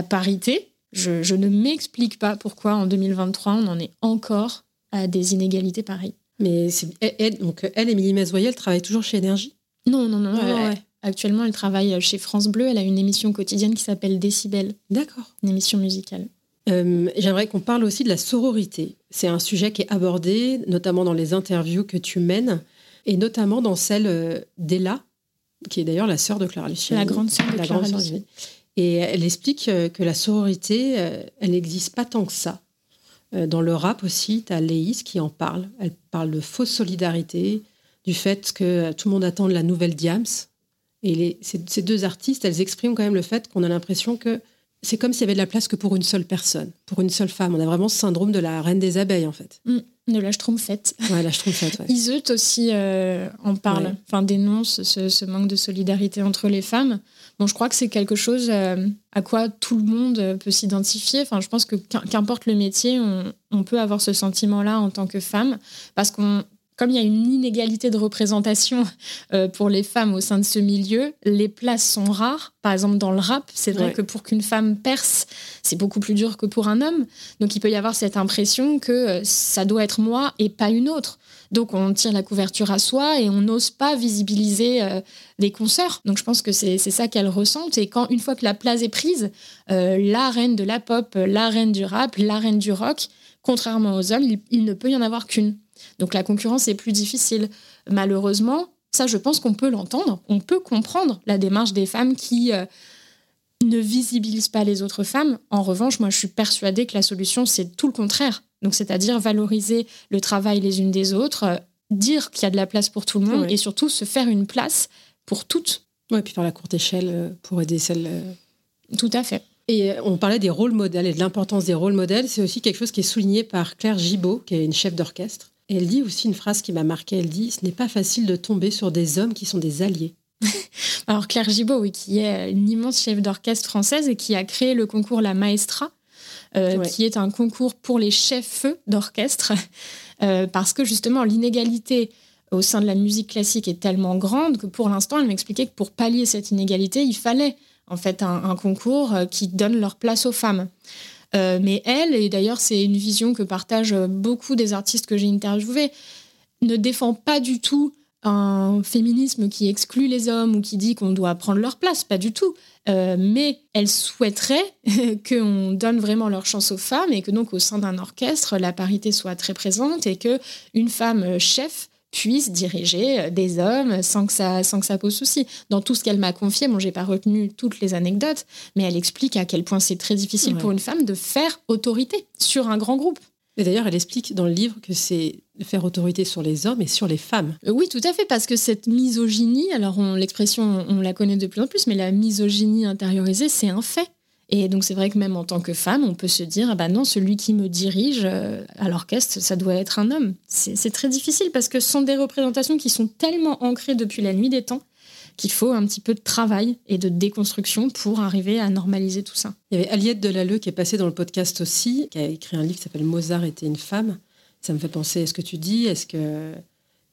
parité, 0.04 0.70
je, 0.92 1.36
ne 1.36 1.48
m'explique 1.48 2.20
pas 2.20 2.36
pourquoi 2.36 2.76
en 2.76 2.88
2023 2.88 3.54
on 3.54 3.68
en 3.68 3.80
est 3.80 3.92
encore 4.02 4.64
à 4.92 5.08
des 5.08 5.34
inégalités 5.34 5.84
pareilles. 5.84 6.16
Mais 6.40 6.70
elle, 7.02 7.40
donc 7.40 7.70
elle, 7.76 7.90
Émilie 7.90 8.14
Mazoyer, 8.14 8.48
elle 8.48 8.56
travaille 8.56 8.82
toujours 8.82 9.04
chez 9.04 9.18
Énergie? 9.18 9.56
Non, 9.88 10.08
non, 10.08 10.20
non. 10.20 10.38
Actuellement, 11.02 11.46
elle 11.46 11.54
travaille 11.54 12.00
chez 12.02 12.18
France 12.18 12.48
Bleu. 12.48 12.68
Elle 12.68 12.78
a 12.78 12.82
une 12.82 12.98
émission 12.98 13.32
quotidienne 13.32 13.74
qui 13.74 13.84
s'appelle 13.84 14.20
Décibel. 14.20 14.74
D'accord. 14.90 15.24
Une 15.44 15.50
émission 15.50 15.78
musicale. 15.78 16.28
Euh, 16.68 17.10
j'aimerais 17.16 17.48
qu'on 17.48 17.60
parle 17.60 17.84
aussi 17.84 18.04
de 18.04 18.10
la 18.10 18.18
sororité. 18.18 18.98
C'est 19.10 19.28
un 19.28 19.40
sujet 19.40 19.72
qui 19.72 19.84
est 19.84 19.92
abordé, 19.92 20.60
notamment 20.68 21.06
dans 21.06 21.14
les 21.14 21.34
interviews 21.34 21.84
que 21.84 21.98
tu 21.98 22.20
mènes, 22.20 22.62
et 23.06 23.18
notamment 23.18 23.62
dans 23.62 23.76
celle 23.76 24.08
euh, 24.08 24.40
d'Ella, 24.58 25.04
qui 25.70 25.80
est 25.80 25.84
d'ailleurs 25.84 26.08
la 26.08 26.18
sœur 26.18 26.40
de 26.40 26.46
Clara 26.46 26.70
Luciani. 26.70 27.00
La 27.00 27.06
grande 27.06 27.30
sœur 27.30 27.46
de 27.52 27.58
Clara 27.58 27.82
Luciani. 27.82 28.26
Et 28.76 28.96
elle 28.96 29.24
explique 29.24 29.70
euh, 29.70 29.90
que 29.90 30.04
la 30.04 30.14
sororité, 30.14 30.96
elle 31.40 31.52
n'existe 31.52 31.96
pas 31.96 32.06
tant 32.06 32.26
que 32.26 32.34
ça. 32.34 32.62
Dans 33.34 33.60
le 33.60 33.76
rap 33.76 34.06
aussi, 34.06 34.44
tu 34.48 34.54
as 34.54 34.62
Léis 34.62 35.04
qui 35.04 35.20
en 35.20 35.28
parle. 35.28 35.68
Elle 35.82 35.92
parle 36.12 36.32
de 36.32 36.40
fausse 36.40 36.70
solidarité, 36.70 37.62
du 38.06 38.14
fait 38.14 38.54
que 38.54 38.94
tout 38.94 39.10
le 39.10 39.14
monde 39.14 39.26
attend 39.26 39.50
de 39.50 39.54
la 39.54 39.64
nouvelle 39.64 39.96
Diams. 39.96 40.26
Et 41.04 41.38
ces 41.42 41.82
deux 41.82 42.06
artistes, 42.06 42.46
elles 42.46 42.62
expriment 42.62 42.96
quand 42.96 43.04
même 43.04 43.16
le 43.16 43.22
fait 43.22 43.50
qu'on 43.50 43.64
a 43.64 43.68
l'impression 43.68 44.16
que 44.16 44.40
c'est 44.84 44.98
comme 44.98 45.12
s'il 45.14 45.22
y 45.22 45.24
avait 45.24 45.34
de 45.34 45.40
la 45.40 45.48
place 45.48 45.68
que 45.68 45.76
pour 45.76 45.96
une 45.96 46.04
seule 46.04 46.26
personne, 46.26 46.72
pour 46.86 47.00
une 47.02 47.10
seule 47.10 47.30
femme. 47.30 47.56
On 47.56 47.60
a 47.60 47.66
vraiment 47.66 47.90
ce 47.90 47.98
syndrome 47.98 48.32
de 48.32 48.40
la 48.40 48.62
reine 48.62 48.80
des 48.80 48.98
abeilles, 48.98 49.26
en 49.26 49.32
fait. 49.32 49.60
Mm. 49.66 49.80
de 50.08 50.20
la 50.20 50.32
Schtroumpfette. 50.32 50.96
Ouais, 51.10 51.24
la 51.24 51.32
Schtroumpfette. 51.32 51.80
Ouais. 51.80 51.86
Iseut 51.90 52.24
aussi 52.30 52.70
euh, 52.72 53.28
en 53.44 53.56
parle, 53.56 53.96
enfin 54.08 54.22
dénonce 54.22 54.84
ce, 54.84 55.26
manque 55.26 55.48
de 55.48 55.56
solidarité 55.56 56.22
entre 56.22 56.48
les 56.48 56.62
femmes. 56.62 57.00
Bon, 57.40 57.48
je 57.48 57.54
crois 57.54 57.70
que 57.70 57.76
c'est 57.76 57.90
quelque 57.90 58.16
chose 58.16 58.50
euh, 58.50 58.88
à 59.12 59.22
quoi 59.22 59.50
tout 59.50 59.78
le 59.78 59.84
monde 59.84 60.38
peut 60.44 60.52
s'identifier. 60.52 61.22
Enfin, 61.22 61.42
je 61.42 61.48
pense 61.50 61.66
que 61.66 61.76
qu'importe 61.76 62.46
le 62.46 62.56
métier, 62.56 63.00
on, 63.00 63.34
on, 63.52 63.64
peut 63.64 63.80
avoir 63.80 64.02
ce 64.02 64.14
sentiment-là 64.14 64.80
en 64.80 64.90
tant 64.90 65.08
que 65.08 65.20
femme, 65.20 65.58
parce 65.96 66.12
qu'on 66.12 66.44
comme 66.78 66.92
il 66.92 66.96
y 66.96 67.00
a 67.00 67.02
une 67.02 67.26
inégalité 67.34 67.90
de 67.90 67.98
représentation 67.98 68.86
euh, 69.34 69.48
pour 69.48 69.70
les 69.70 69.84
femmes 69.84 70.14
au 70.14 70.22
sein 70.22 70.38
de 70.38 70.46
ce 70.46 70.60
milieu, 70.60 71.14
les 71.26 71.50
places 71.50 71.86
sont 71.86 72.06
rares. 72.06 72.54
Par 72.62 72.72
exemple, 72.72 72.98
dans 72.98 73.12
le 73.12 73.20
rap, 73.20 73.50
c'est 73.54 73.72
vrai 73.72 73.94
que 73.94 74.02
pour 74.02 74.24
qu'une 74.24 74.42
femme 74.42 74.78
perce, 74.78 75.26
c'est 75.64 75.76
beaucoup 75.76 76.00
plus 76.00 76.14
dur 76.14 76.38
que 76.38 76.46
pour 76.46 76.68
un 76.68 76.82
homme. 76.82 77.06
Donc 77.40 77.56
il 77.56 77.60
peut 77.60 77.70
y 77.70 77.76
avoir 77.76 77.96
cette 77.96 78.16
impression 78.16 78.80
que 78.80 78.92
euh, 78.92 79.24
ça 79.24 79.66
doit 79.66 79.84
être 79.84 80.00
moi 80.00 80.34
et 80.38 80.50
pas 80.50 80.70
une 80.70 80.88
autre. 80.88 81.18
Donc 81.52 81.74
on 81.74 81.94
tire 81.94 82.12
la 82.12 82.24
couverture 82.24 82.72
à 82.72 82.78
soi 82.78 83.20
et 83.22 83.30
on 83.30 83.42
n'ose 83.42 83.70
pas 83.70 83.96
visibiliser 83.96 84.84
euh, 84.84 85.02
des 85.40 85.52
consoeurs. 85.52 86.02
Donc 86.06 86.18
je 86.18 86.24
pense 86.24 86.42
que 86.42 86.52
c'est 86.52 86.78
ça 86.78 87.08
qu'elle 87.08 87.30
ressent. 87.30 87.70
Et 87.78 87.88
quand 87.88 88.08
une 88.10 88.20
fois 88.20 88.36
que 88.36 88.44
la 88.44 88.54
place 88.54 88.82
est 88.82 88.90
prise, 88.90 89.32
la 89.70 90.30
reine 90.30 90.56
de 90.56 90.64
la 90.64 90.80
pop, 90.80 91.16
la 91.16 91.50
reine 91.50 91.72
du 91.72 91.86
rap, 91.86 92.16
la 92.18 92.38
reine 92.38 92.60
du 92.60 92.72
rock, 92.72 93.08
contrairement 93.42 93.96
aux 93.96 94.12
hommes, 94.12 94.28
il 94.52 94.66
ne 94.66 94.74
peut 94.74 94.90
y 94.90 94.96
en 94.96 95.02
avoir 95.02 95.26
qu'une. 95.26 95.58
Donc 96.00 96.14
la 96.14 96.24
concurrence 96.24 96.68
est 96.68 96.76
plus 96.76 96.92
difficile. 96.92 97.50
Malheureusement, 97.90 98.68
ça, 98.92 99.08
je 99.08 99.18
pense 99.18 99.40
qu'on 99.40 99.54
peut 99.54 99.70
l'entendre, 99.70 100.22
on 100.28 100.40
peut 100.40 100.60
comprendre 100.60 101.22
la 101.26 101.38
démarche 101.38 101.74
des 101.74 101.86
femmes 101.86 102.16
qui 102.16 102.52
euh, 102.54 102.66
ne 103.64 103.78
visibilisent 103.78 104.48
pas 104.48 104.64
les 104.64 104.82
autres 104.82 105.04
femmes. 105.04 105.38
En 105.52 105.62
revanche, 105.62 106.00
moi, 106.00 106.10
je 106.10 106.18
suis 106.18 106.28
persuadée 106.28 106.86
que 106.86 106.96
la 106.96 107.02
solution, 107.02 107.46
c'est 107.46 107.76
tout 107.76 107.88
le 107.88 107.94
contraire. 107.94 108.44
Donc, 108.62 108.74
c'est-à-dire 108.74 109.20
valoriser 109.20 109.88
le 110.10 110.20
travail 110.20 110.60
les 110.62 110.80
unes 110.80 110.92
des 110.92 111.14
autres, 111.14 111.44
euh, 111.44 111.56
dire 111.92 112.32
qu'il 112.32 112.44
y 112.44 112.46
a 112.46 112.50
de 112.50 112.56
la 112.56 112.66
place 112.66 112.90
pour 112.90 113.06
tout 113.06 113.20
le 113.20 113.28
monde 113.28 113.46
et 113.50 113.58
surtout 113.58 113.90
se 113.90 114.06
faire 114.06 114.28
une 114.28 114.48
place 114.48 114.90
pour 115.26 115.46
toutes. 115.46 115.86
Oui, 116.12 116.22
puis 116.22 116.34
faire 116.34 116.44
la 116.44 116.52
courte 116.52 116.74
échelle 116.74 117.10
euh, 117.10 117.30
pour 117.44 117.62
aider 117.62 117.80
celles. 117.80 118.36
Tout 118.98 119.12
à 119.14 119.24
fait. 119.24 119.44
Et 119.68 119.94
on 120.04 120.18
parlait 120.18 120.40
des 120.40 120.50
rôles 120.50 120.72
modèles 120.72 121.08
et 121.08 121.14
de 121.14 121.20
l'importance 121.20 121.66
des 121.66 121.74
rôles 121.74 121.94
modèles. 121.94 122.30
C'est 122.30 122.42
aussi 122.42 122.62
quelque 122.62 122.78
chose 122.78 122.92
qui 122.92 123.02
est 123.02 123.04
souligné 123.04 123.44
par 123.44 123.76
Claire 123.76 124.00
Gibault, 124.00 124.42
qui 124.46 124.56
est 124.56 124.64
une 124.64 124.74
chef 124.74 124.96
d'orchestre, 124.96 125.52
elle 125.70 125.88
dit 125.88 126.02
aussi 126.02 126.28
une 126.28 126.34
phrase 126.34 126.62
qui 126.62 126.72
m'a 126.72 126.84
marquée. 126.84 127.18
Elle 127.18 127.30
dit 127.30 127.52
Ce 127.52 127.66
n'est 127.66 127.72
pas 127.72 127.88
facile 127.88 128.26
de 128.26 128.36
tomber 128.36 128.72
sur 128.72 128.92
des 128.92 129.20
hommes 129.20 129.34
qui 129.34 129.46
sont 129.46 129.58
des 129.58 129.82
alliés. 129.82 130.16
Alors 131.08 131.28
Claire 131.28 131.50
Gibault, 131.50 131.80
oui, 131.80 131.92
qui 131.92 132.20
est 132.20 132.52
une 132.52 132.70
immense 132.70 133.02
chef 133.02 133.22
d'orchestre 133.22 133.70
française 133.70 134.08
et 134.08 134.16
qui 134.16 134.36
a 134.36 134.44
créé 134.44 134.74
le 134.74 134.86
concours 134.86 135.22
La 135.22 135.34
Maestra, 135.34 135.92
euh, 136.56 136.84
qui 136.84 137.06
est 137.06 137.18
un 137.18 137.30
concours 137.30 137.76
pour 137.76 138.00
les 138.00 138.12
chefs 138.12 138.66
d'orchestre, 138.88 139.54
euh, 140.24 140.48
parce 140.48 140.74
que 140.74 140.86
justement 140.86 141.24
l'inégalité 141.24 142.12
au 142.52 142.62
sein 142.62 142.80
de 142.80 142.86
la 142.86 142.96
musique 142.96 143.32
classique 143.32 143.68
est 143.68 143.80
tellement 143.80 144.16
grande 144.16 144.58
que 144.58 144.68
pour 144.68 144.88
l'instant, 144.88 145.20
elle 145.20 145.28
m'expliquait 145.28 145.66
que 145.66 145.74
pour 145.76 145.92
pallier 145.92 146.26
cette 146.26 146.52
inégalité, 146.52 147.04
il 147.04 147.16
fallait 147.16 147.58
en 147.88 147.98
fait 147.98 148.24
un 148.24 148.56
concours 148.56 149.14
euh, 149.14 149.26
qui 149.26 149.50
donne 149.50 149.78
leur 149.80 149.96
place 149.96 150.26
aux 150.26 150.32
femmes. 150.32 150.68
Euh, 151.36 151.60
mais 151.62 151.82
elle, 151.86 152.16
et 152.16 152.30
d'ailleurs 152.30 152.60
c'est 152.60 152.84
une 152.84 152.96
vision 152.96 153.34
que 153.34 153.44
partagent 153.44 153.96
beaucoup 154.08 154.56
des 154.56 154.74
artistes 154.74 155.08
que 155.08 155.18
j'ai 155.18 155.28
interviewés, 155.28 155.92
ne 156.62 156.76
défend 156.76 157.14
pas 157.14 157.40
du 157.40 157.60
tout 157.60 157.94
un 158.24 158.82
féminisme 158.84 159.48
qui 159.48 159.70
exclut 159.70 160.08
les 160.08 160.28
hommes 160.28 160.56
ou 160.56 160.62
qui 160.62 160.78
dit 160.78 160.96
qu'on 160.96 161.12
doit 161.12 161.36
prendre 161.36 161.60
leur 161.60 161.78
place, 161.78 162.04
pas 162.04 162.18
du 162.18 162.32
tout. 162.34 162.56
Euh, 162.90 163.16
mais 163.20 163.60
elle 163.74 163.88
souhaiterait 163.88 164.74
qu'on 165.28 165.72
donne 165.72 166.00
vraiment 166.00 166.30
leur 166.30 166.46
chance 166.46 166.72
aux 166.72 166.78
femmes 166.78 167.12
et 167.12 167.22
que 167.22 167.32
donc 167.32 167.54
au 167.54 167.60
sein 167.60 167.78
d'un 167.78 167.98
orchestre, 167.98 168.58
la 168.58 168.74
parité 168.74 169.12
soit 169.12 169.36
très 169.36 169.54
présente 169.54 170.08
et 170.08 170.16
que 170.16 170.40
une 170.74 170.90
femme 170.90 171.38
chef 171.38 171.90
puisse 172.12 172.52
diriger 172.52 173.20
euh, 173.20 173.30
des 173.30 173.60
hommes 173.60 174.02
sans 174.02 174.26
que 174.26 174.34
ça, 174.34 174.64
sans 174.64 174.80
que 174.80 174.86
ça 174.86 174.98
pose 174.98 175.16
souci. 175.16 175.46
Dans 175.70 175.82
tout 175.82 175.96
ce 175.96 176.04
qu'elle 176.04 176.20
m'a 176.20 176.34
confié, 176.34 176.68
bon, 176.68 176.80
j'ai 176.80 176.92
pas 176.92 177.04
retenu 177.04 177.50
toutes 177.50 177.80
les 177.80 177.94
anecdotes, 177.94 178.46
mais 178.76 178.84
elle 178.84 178.96
explique 178.96 179.38
à 179.38 179.46
quel 179.46 179.64
point 179.64 179.80
c'est 179.80 179.98
très 179.98 180.16
difficile 180.16 180.56
pour 180.56 180.72
une 180.72 180.80
femme 180.80 181.06
de 181.06 181.14
faire 181.14 181.62
autorité 181.68 182.26
sur 182.38 182.70
un 182.70 182.78
grand 182.78 182.98
groupe. 182.98 183.20
Et 183.60 183.64
d'ailleurs, 183.64 183.88
elle 183.88 183.96
explique 183.96 184.36
dans 184.36 184.46
le 184.46 184.52
livre 184.52 184.76
que 184.84 184.94
c'est 184.94 185.40
faire 185.64 185.84
autorité 185.84 186.26
sur 186.26 186.44
les 186.44 186.68
hommes 186.68 186.82
et 186.82 186.88
sur 186.88 187.08
les 187.08 187.18
femmes. 187.18 187.58
Euh, 187.66 187.72
oui, 187.72 187.88
tout 187.90 188.02
à 188.04 188.14
fait, 188.14 188.26
parce 188.26 188.46
que 188.46 188.56
cette 188.56 188.86
misogynie, 188.86 189.72
alors 189.74 190.00
l'expression, 190.16 190.86
on 190.88 191.02
la 191.02 191.14
connaît 191.14 191.38
de 191.38 191.48
plus 191.48 191.62
en 191.62 191.68
plus, 191.68 191.88
mais 191.88 191.96
la 191.96 192.12
misogynie 192.12 192.86
intériorisée, 192.86 193.50
c'est 193.50 193.70
un 193.70 193.82
fait. 193.82 194.10
Et 194.50 194.70
donc 194.70 194.84
c'est 194.84 194.94
vrai 194.94 195.10
que 195.10 195.18
même 195.18 195.36
en 195.36 195.44
tant 195.44 195.60
que 195.60 195.74
femme, 195.74 196.04
on 196.04 196.14
peut 196.14 196.28
se 196.28 196.44
dire, 196.44 196.70
ah 196.72 196.76
bah 196.76 196.88
non, 196.88 197.04
celui 197.04 197.36
qui 197.36 197.54
me 197.54 197.68
dirige 197.68 198.22
euh, 198.24 198.64
à 198.78 198.88
l'orchestre, 198.88 199.42
ça 199.42 199.56
doit 199.56 199.76
être 199.76 200.00
un 200.00 200.12
homme. 200.12 200.36
C'est 200.48 200.92
très 200.92 201.10
difficile 201.10 201.52
parce 201.52 201.68
que 201.68 201.80
ce 201.80 201.90
sont 201.90 202.02
des 202.02 202.16
représentations 202.16 202.78
qui 202.78 202.90
sont 202.90 203.08
tellement 203.08 203.64
ancrées 203.64 203.96
depuis 203.96 204.22
la 204.22 204.34
nuit 204.34 204.50
des 204.50 204.62
temps 204.62 204.82
qu'il 205.36 205.52
faut 205.52 205.72
un 205.72 205.86
petit 205.86 206.02
peu 206.02 206.16
de 206.16 206.20
travail 206.20 206.78
et 206.88 206.98
de 206.98 207.10
déconstruction 207.10 207.90
pour 207.90 208.22
arriver 208.22 208.60
à 208.60 208.70
normaliser 208.70 209.22
tout 209.22 209.36
ça. 209.36 209.54
Il 209.70 209.78
y 209.78 209.82
avait 209.82 209.90
Aliette 209.92 210.20
Delalleux 210.20 210.58
qui 210.58 210.70
est 210.70 210.74
passée 210.74 210.98
dans 210.98 211.06
le 211.06 211.14
podcast 211.14 211.62
aussi, 211.62 212.08
qui 212.10 212.18
a 212.18 212.26
écrit 212.26 212.58
un 212.58 212.64
livre 212.64 212.78
qui 212.78 212.82
s'appelle 212.82 213.04
Mozart 213.04 213.44
était 213.44 213.68
une 213.68 213.76
femme. 213.76 214.18
Ça 214.62 214.74
me 214.74 214.80
fait 214.80 214.88
penser 214.88 215.22
à 215.22 215.28
ce 215.28 215.34
que 215.34 215.44
tu 215.44 215.58
dis. 215.58 215.86
Est-ce 215.86 216.08
que 216.08 216.54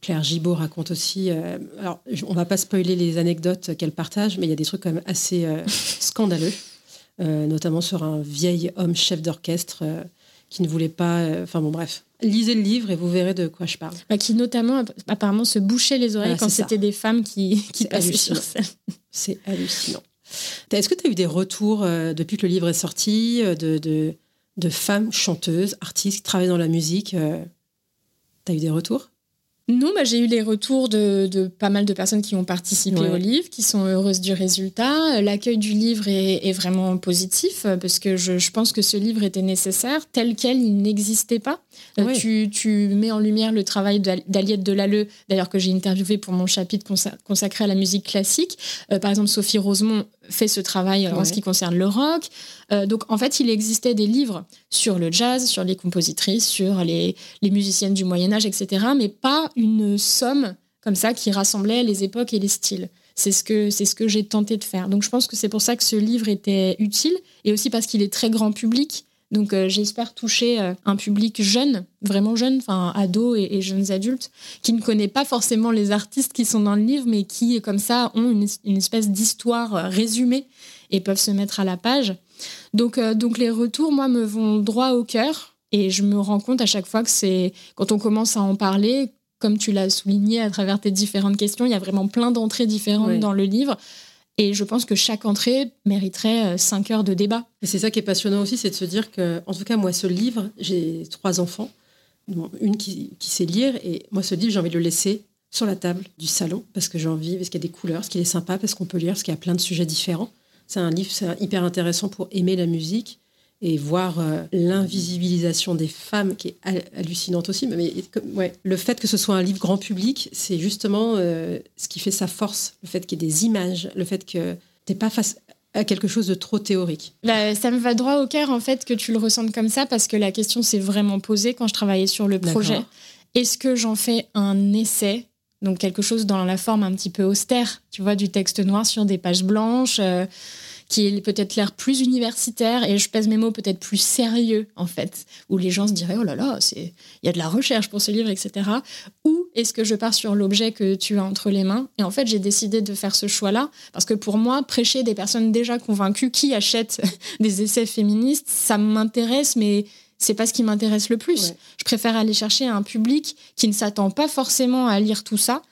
Claire 0.00 0.22
Gibault 0.22 0.54
raconte 0.54 0.90
aussi. 0.90 1.30
Euh, 1.30 1.58
alors, 1.78 2.00
on 2.26 2.34
va 2.34 2.44
pas 2.44 2.56
spoiler 2.56 2.96
les 2.96 3.18
anecdotes 3.18 3.76
qu'elle 3.76 3.92
partage, 3.92 4.38
mais 4.38 4.46
il 4.46 4.50
y 4.50 4.52
a 4.52 4.56
des 4.56 4.64
trucs 4.64 4.82
quand 4.82 4.92
même 4.92 5.02
assez 5.06 5.44
euh, 5.44 5.62
scandaleux. 5.66 6.52
Euh, 7.20 7.46
notamment 7.46 7.80
sur 7.80 8.02
un 8.02 8.20
vieil 8.20 8.72
homme 8.74 8.96
chef 8.96 9.22
d'orchestre 9.22 9.82
euh, 9.82 10.02
qui 10.50 10.62
ne 10.62 10.68
voulait 10.68 10.88
pas. 10.88 11.20
Euh, 11.20 11.44
enfin 11.44 11.60
bon, 11.60 11.70
bref. 11.70 12.04
Lisez 12.20 12.54
le 12.54 12.60
livre 12.60 12.90
et 12.90 12.96
vous 12.96 13.08
verrez 13.08 13.34
de 13.34 13.46
quoi 13.46 13.66
je 13.66 13.76
parle. 13.78 13.94
Bah, 14.10 14.18
qui 14.18 14.34
notamment, 14.34 14.84
apparemment, 15.06 15.44
se 15.44 15.60
bouchait 15.60 15.98
les 15.98 16.16
oreilles 16.16 16.36
quand 16.36 16.48
c'était 16.48 16.78
des 16.78 16.90
femmes 16.90 17.22
qui, 17.22 17.62
qui 17.72 17.84
passaient 17.84 18.16
sur 18.16 18.36
scène. 18.36 18.64
C'est 19.12 19.38
hallucinant. 19.46 20.02
Est-ce 20.72 20.88
que 20.88 20.94
tu 20.96 21.06
as 21.06 21.10
eu 21.10 21.14
des 21.14 21.26
retours 21.26 21.82
depuis 21.82 22.36
que 22.36 22.46
le 22.46 22.52
livre 22.52 22.68
est 22.68 22.72
sorti 22.72 23.42
de, 23.42 23.78
de, 23.78 24.14
de 24.56 24.68
femmes 24.68 25.12
chanteuses, 25.12 25.76
artistes 25.80 26.16
qui 26.16 26.22
travaillent 26.22 26.48
dans 26.48 26.56
la 26.56 26.66
musique 26.66 27.10
Tu 27.10 28.52
as 28.52 28.54
eu 28.54 28.58
des 28.58 28.70
retours? 28.70 29.10
Non, 29.66 29.92
bah, 29.94 30.04
j'ai 30.04 30.18
eu 30.18 30.26
les 30.26 30.42
retours 30.42 30.90
de, 30.90 31.50
pas 31.58 31.70
mal 31.70 31.86
de 31.86 31.94
personnes 31.94 32.20
qui 32.20 32.34
ont 32.34 32.44
participé 32.44 33.00
au 33.00 33.16
livre, 33.16 33.48
qui 33.48 33.62
sont 33.62 33.86
heureuses 33.86 34.20
du 34.20 34.34
résultat. 34.34 35.22
L'accueil 35.22 35.56
du 35.56 35.72
livre 35.72 36.06
est, 36.06 36.52
vraiment 36.52 36.98
positif 36.98 37.66
parce 37.80 37.98
que 37.98 38.16
je, 38.16 38.50
pense 38.50 38.72
que 38.72 38.82
ce 38.82 38.98
livre 38.98 39.22
était 39.22 39.40
nécessaire. 39.40 40.02
Tel 40.12 40.36
quel, 40.36 40.58
il 40.58 40.76
n'existait 40.76 41.38
pas. 41.38 41.60
Euh, 41.98 42.12
tu, 42.12 42.88
mets 42.94 43.10
en 43.10 43.18
lumière 43.18 43.52
le 43.52 43.64
travail 43.64 44.00
d'Aliette 44.00 44.62
Delalleux, 44.62 45.08
d'ailleurs 45.30 45.48
que 45.48 45.58
j'ai 45.58 45.72
interviewé 45.72 46.18
pour 46.18 46.34
mon 46.34 46.46
chapitre 46.46 46.92
consacré 47.24 47.64
à 47.64 47.66
la 47.66 47.74
musique 47.74 48.04
classique. 48.04 48.58
Euh, 48.92 48.98
par 48.98 49.10
exemple, 49.10 49.28
Sophie 49.28 49.58
Rosemont 49.58 50.04
fait 50.28 50.48
ce 50.48 50.60
travail 50.60 51.08
en 51.08 51.24
ce 51.24 51.32
qui 51.32 51.40
concerne 51.40 51.74
le 51.74 51.86
rock. 51.86 52.28
Euh, 52.72 52.86
donc 52.86 53.02
en 53.10 53.18
fait, 53.18 53.40
il 53.40 53.50
existait 53.50 53.94
des 53.94 54.06
livres 54.06 54.44
sur 54.70 54.98
le 54.98 55.10
jazz, 55.10 55.46
sur 55.46 55.64
les 55.64 55.76
compositrices, 55.76 56.46
sur 56.46 56.84
les, 56.84 57.16
les 57.42 57.50
musiciennes 57.50 57.94
du 57.94 58.04
Moyen 58.04 58.32
Âge, 58.32 58.46
etc. 58.46 58.86
Mais 58.96 59.08
pas 59.08 59.50
une 59.56 59.98
somme 59.98 60.54
comme 60.82 60.94
ça 60.94 61.14
qui 61.14 61.30
rassemblait 61.30 61.82
les 61.82 62.04
époques 62.04 62.34
et 62.34 62.38
les 62.38 62.48
styles. 62.48 62.90
C'est 63.16 63.32
ce 63.32 63.42
que 63.44 63.70
c'est 63.70 63.84
ce 63.84 63.94
que 63.94 64.08
j'ai 64.08 64.26
tenté 64.26 64.56
de 64.56 64.64
faire. 64.64 64.88
Donc 64.88 65.02
je 65.02 65.08
pense 65.08 65.26
que 65.26 65.36
c'est 65.36 65.48
pour 65.48 65.62
ça 65.62 65.76
que 65.76 65.84
ce 65.84 65.96
livre 65.96 66.28
était 66.28 66.76
utile 66.78 67.16
et 67.44 67.52
aussi 67.52 67.70
parce 67.70 67.86
qu'il 67.86 68.02
est 68.02 68.12
très 68.12 68.28
grand 68.28 68.52
public. 68.52 69.06
Donc 69.30 69.52
euh, 69.52 69.68
j'espère 69.68 70.14
toucher 70.14 70.60
euh, 70.60 70.74
un 70.84 70.96
public 70.96 71.42
jeune, 71.42 71.86
vraiment 72.02 72.36
jeune, 72.36 72.58
enfin 72.58 72.92
ados 72.94 73.36
et, 73.38 73.62
jeunes 73.62 73.90
adultes, 73.90 74.30
qui 74.62 74.72
ne 74.72 74.80
connaît 74.80 75.08
pas 75.08 75.24
forcément 75.24 75.70
les 75.70 75.90
artistes 75.90 76.32
qui 76.32 76.44
sont 76.44 76.60
dans 76.60 76.76
le 76.76 76.82
livre, 76.82 77.06
mais 77.06 77.24
qui 77.24 77.60
comme 77.60 77.78
ça 77.78 78.12
ont 78.14 78.30
une, 78.30 78.46
une 78.64 78.76
espèce 78.76 79.10
d'histoire 79.10 79.72
résumée 79.90 80.46
et 80.90 81.00
peuvent 81.00 81.18
se 81.18 81.30
mettre 81.30 81.60
à 81.60 81.64
la 81.64 81.76
page. 81.76 82.14
Donc, 82.72 82.98
euh, 82.98 83.14
donc 83.14 83.38
les 83.38 83.50
retours, 83.50 83.92
moi, 83.92 84.08
me 84.08 84.22
vont 84.24 84.58
droit 84.58 84.90
au 84.90 85.04
cœur. 85.04 85.54
Et 85.72 85.90
je 85.90 86.04
me 86.04 86.20
rends 86.20 86.38
compte 86.38 86.60
à 86.60 86.66
chaque 86.66 86.86
fois 86.86 87.02
que 87.02 87.10
c'est 87.10 87.52
quand 87.74 87.90
on 87.90 87.98
commence 87.98 88.36
à 88.36 88.42
en 88.42 88.54
parler, 88.54 89.12
comme 89.40 89.58
tu 89.58 89.72
l'as 89.72 89.90
souligné 89.90 90.40
à 90.40 90.48
travers 90.48 90.80
tes 90.80 90.92
différentes 90.92 91.36
questions, 91.36 91.66
il 91.66 91.72
y 91.72 91.74
a 91.74 91.80
vraiment 91.80 92.06
plein 92.06 92.30
d'entrées 92.30 92.66
différentes 92.66 93.18
dans 93.18 93.32
le 93.32 93.42
livre. 93.42 93.76
Et 94.36 94.52
je 94.52 94.64
pense 94.64 94.84
que 94.84 94.94
chaque 94.94 95.24
entrée 95.24 95.70
mériterait 95.84 96.46
euh, 96.46 96.56
cinq 96.56 96.90
heures 96.90 97.04
de 97.04 97.14
débat. 97.14 97.46
Et 97.62 97.66
c'est 97.66 97.78
ça 97.78 97.90
qui 97.90 98.00
est 98.00 98.02
passionnant 98.02 98.42
aussi, 98.42 98.56
c'est 98.56 98.70
de 98.70 98.74
se 98.74 98.84
dire 98.84 99.10
que, 99.10 99.40
en 99.46 99.54
tout 99.54 99.64
cas, 99.64 99.76
moi, 99.76 99.92
ce 99.92 100.06
livre, 100.06 100.50
j'ai 100.58 101.04
trois 101.10 101.40
enfants, 101.40 101.70
une 102.60 102.76
qui, 102.76 103.10
qui, 103.18 103.30
sait 103.30 103.44
lire, 103.44 103.76
et 103.84 104.06
moi, 104.10 104.22
ce 104.22 104.34
livre, 104.34 104.50
j'ai 104.52 104.58
envie 104.58 104.70
de 104.70 104.78
le 104.78 104.84
laisser 104.84 105.22
sur 105.50 105.66
la 105.66 105.76
table 105.76 106.04
du 106.18 106.26
salon, 106.26 106.64
parce 106.72 106.88
que 106.88 106.98
j'ai 106.98 107.08
envie, 107.08 107.36
parce 107.36 107.48
qu'il 107.48 107.60
y 107.60 107.64
a 107.64 107.68
des 107.68 107.72
couleurs, 107.72 107.98
parce 107.98 108.08
qu'il 108.08 108.20
est 108.20 108.24
sympa, 108.24 108.58
parce 108.58 108.74
qu'on 108.74 108.86
peut 108.86 108.98
lire, 108.98 109.12
parce 109.12 109.22
qu'il 109.22 109.32
y 109.32 109.36
a 109.36 109.40
plein 109.40 109.54
de 109.54 109.60
sujets 109.60 109.86
différents. 109.86 110.32
C'est 110.66 110.80
un 110.80 110.90
livre 110.90 111.10
hyper 111.40 111.62
intéressant 111.62 112.08
pour 112.08 112.28
aimer 112.32 112.56
la 112.56 112.66
musique 112.66 113.20
et 113.64 113.78
voir 113.78 114.20
euh, 114.20 114.42
l'invisibilisation 114.52 115.74
des 115.74 115.88
femmes 115.88 116.36
qui 116.36 116.48
est 116.48 116.56
hallucinante 116.94 117.48
aussi. 117.48 117.66
Mais, 117.66 117.94
ouais, 118.34 118.52
le 118.62 118.76
fait 118.76 119.00
que 119.00 119.08
ce 119.08 119.16
soit 119.16 119.34
un 119.34 119.42
livre 119.42 119.58
grand 119.58 119.78
public, 119.78 120.28
c'est 120.32 120.58
justement 120.58 121.14
euh, 121.16 121.58
ce 121.78 121.88
qui 121.88 121.98
fait 121.98 122.10
sa 122.10 122.26
force. 122.26 122.74
Le 122.82 122.88
fait 122.88 123.06
qu'il 123.06 123.20
y 123.20 123.24
ait 123.24 123.26
des 123.26 123.44
images, 123.46 123.88
le 123.96 124.04
fait 124.04 124.30
que 124.30 124.54
t'es 124.84 124.94
pas 124.94 125.08
face 125.08 125.38
à 125.72 125.82
quelque 125.82 126.08
chose 126.08 126.26
de 126.26 126.34
trop 126.34 126.58
théorique. 126.58 127.14
Bah, 127.24 127.54
ça 127.54 127.70
me 127.70 127.78
va 127.78 127.94
droit 127.94 128.22
au 128.22 128.26
cœur 128.26 128.50
en 128.50 128.60
fait 128.60 128.84
que 128.84 128.92
tu 128.92 129.12
le 129.12 129.18
ressentes 129.18 129.52
comme 129.52 129.70
ça 129.70 129.86
parce 129.86 130.08
que 130.08 130.16
la 130.18 130.30
question 130.30 130.60
s'est 130.60 130.78
vraiment 130.78 131.18
posée 131.18 131.54
quand 131.54 131.66
je 131.66 131.74
travaillais 131.74 132.06
sur 132.06 132.28
le 132.28 132.38
projet. 132.38 132.80
Est-ce 133.34 133.56
que 133.56 133.74
j'en 133.74 133.96
fais 133.96 134.26
un 134.34 134.74
essai 134.74 135.26
donc 135.62 135.78
quelque 135.78 136.02
chose 136.02 136.26
dans 136.26 136.44
la 136.44 136.58
forme 136.58 136.82
un 136.82 136.92
petit 136.92 137.08
peu 137.08 137.24
austère, 137.24 137.80
tu 137.90 138.02
vois, 138.02 138.16
du 138.16 138.28
texte 138.28 138.60
noir 138.60 138.84
sur 138.84 139.06
des 139.06 139.16
pages 139.16 139.44
blanches, 139.44 139.98
euh, 139.98 140.26
qui 140.94 141.08
est 141.08 141.20
peut-être 141.20 141.56
l'air 141.56 141.72
plus 141.72 142.02
universitaire 142.02 142.88
et 142.88 142.98
je 142.98 143.10
pèse 143.10 143.26
mes 143.26 143.36
mots 143.36 143.50
peut-être 143.50 143.80
plus 143.80 143.96
sérieux 143.96 144.68
en 144.76 144.86
fait, 144.86 145.26
où 145.48 145.58
les 145.58 145.72
gens 145.72 145.88
se 145.88 145.92
diraient 145.92 146.16
oh 146.16 146.22
là 146.22 146.36
là, 146.36 146.58
c'est 146.60 146.94
il 147.22 147.26
y 147.26 147.28
a 147.28 147.32
de 147.32 147.38
la 147.38 147.48
recherche 147.48 147.88
pour 147.90 148.00
ce 148.00 148.12
livre, 148.12 148.30
etc. 148.30 148.70
Ou 149.24 149.46
est-ce 149.56 149.72
que 149.72 149.82
je 149.82 149.96
pars 149.96 150.14
sur 150.14 150.36
l'objet 150.36 150.70
que 150.70 150.94
tu 150.94 151.18
as 151.18 151.24
entre 151.24 151.50
les 151.50 151.64
mains? 151.64 151.88
Et 151.98 152.04
en 152.04 152.12
fait, 152.12 152.28
j'ai 152.28 152.38
décidé 152.38 152.80
de 152.80 152.94
faire 152.94 153.16
ce 153.16 153.26
choix-là 153.26 153.70
parce 153.92 154.04
que 154.04 154.14
pour 154.14 154.38
moi, 154.38 154.62
prêcher 154.62 155.02
des 155.02 155.16
personnes 155.16 155.50
déjà 155.50 155.80
convaincues 155.80 156.30
qui 156.30 156.54
achètent 156.54 157.02
des 157.40 157.62
essais 157.62 157.86
féministes, 157.86 158.46
ça 158.48 158.78
m'intéresse, 158.78 159.56
mais 159.56 159.86
c'est 160.18 160.34
pas 160.34 160.46
ce 160.46 160.52
qui 160.52 160.62
m'intéresse 160.62 161.08
le 161.08 161.16
plus. 161.16 161.54
Je 161.76 161.84
préfère 161.84 162.16
aller 162.16 162.34
chercher 162.34 162.68
un 162.68 162.82
public 162.82 163.34
qui 163.56 163.66
ne 163.66 163.72
s'attend 163.72 164.10
pas 164.10 164.28
forcément 164.28 164.86
à 164.86 165.00
lire 165.00 165.24
tout 165.24 165.38
ça. 165.38 165.62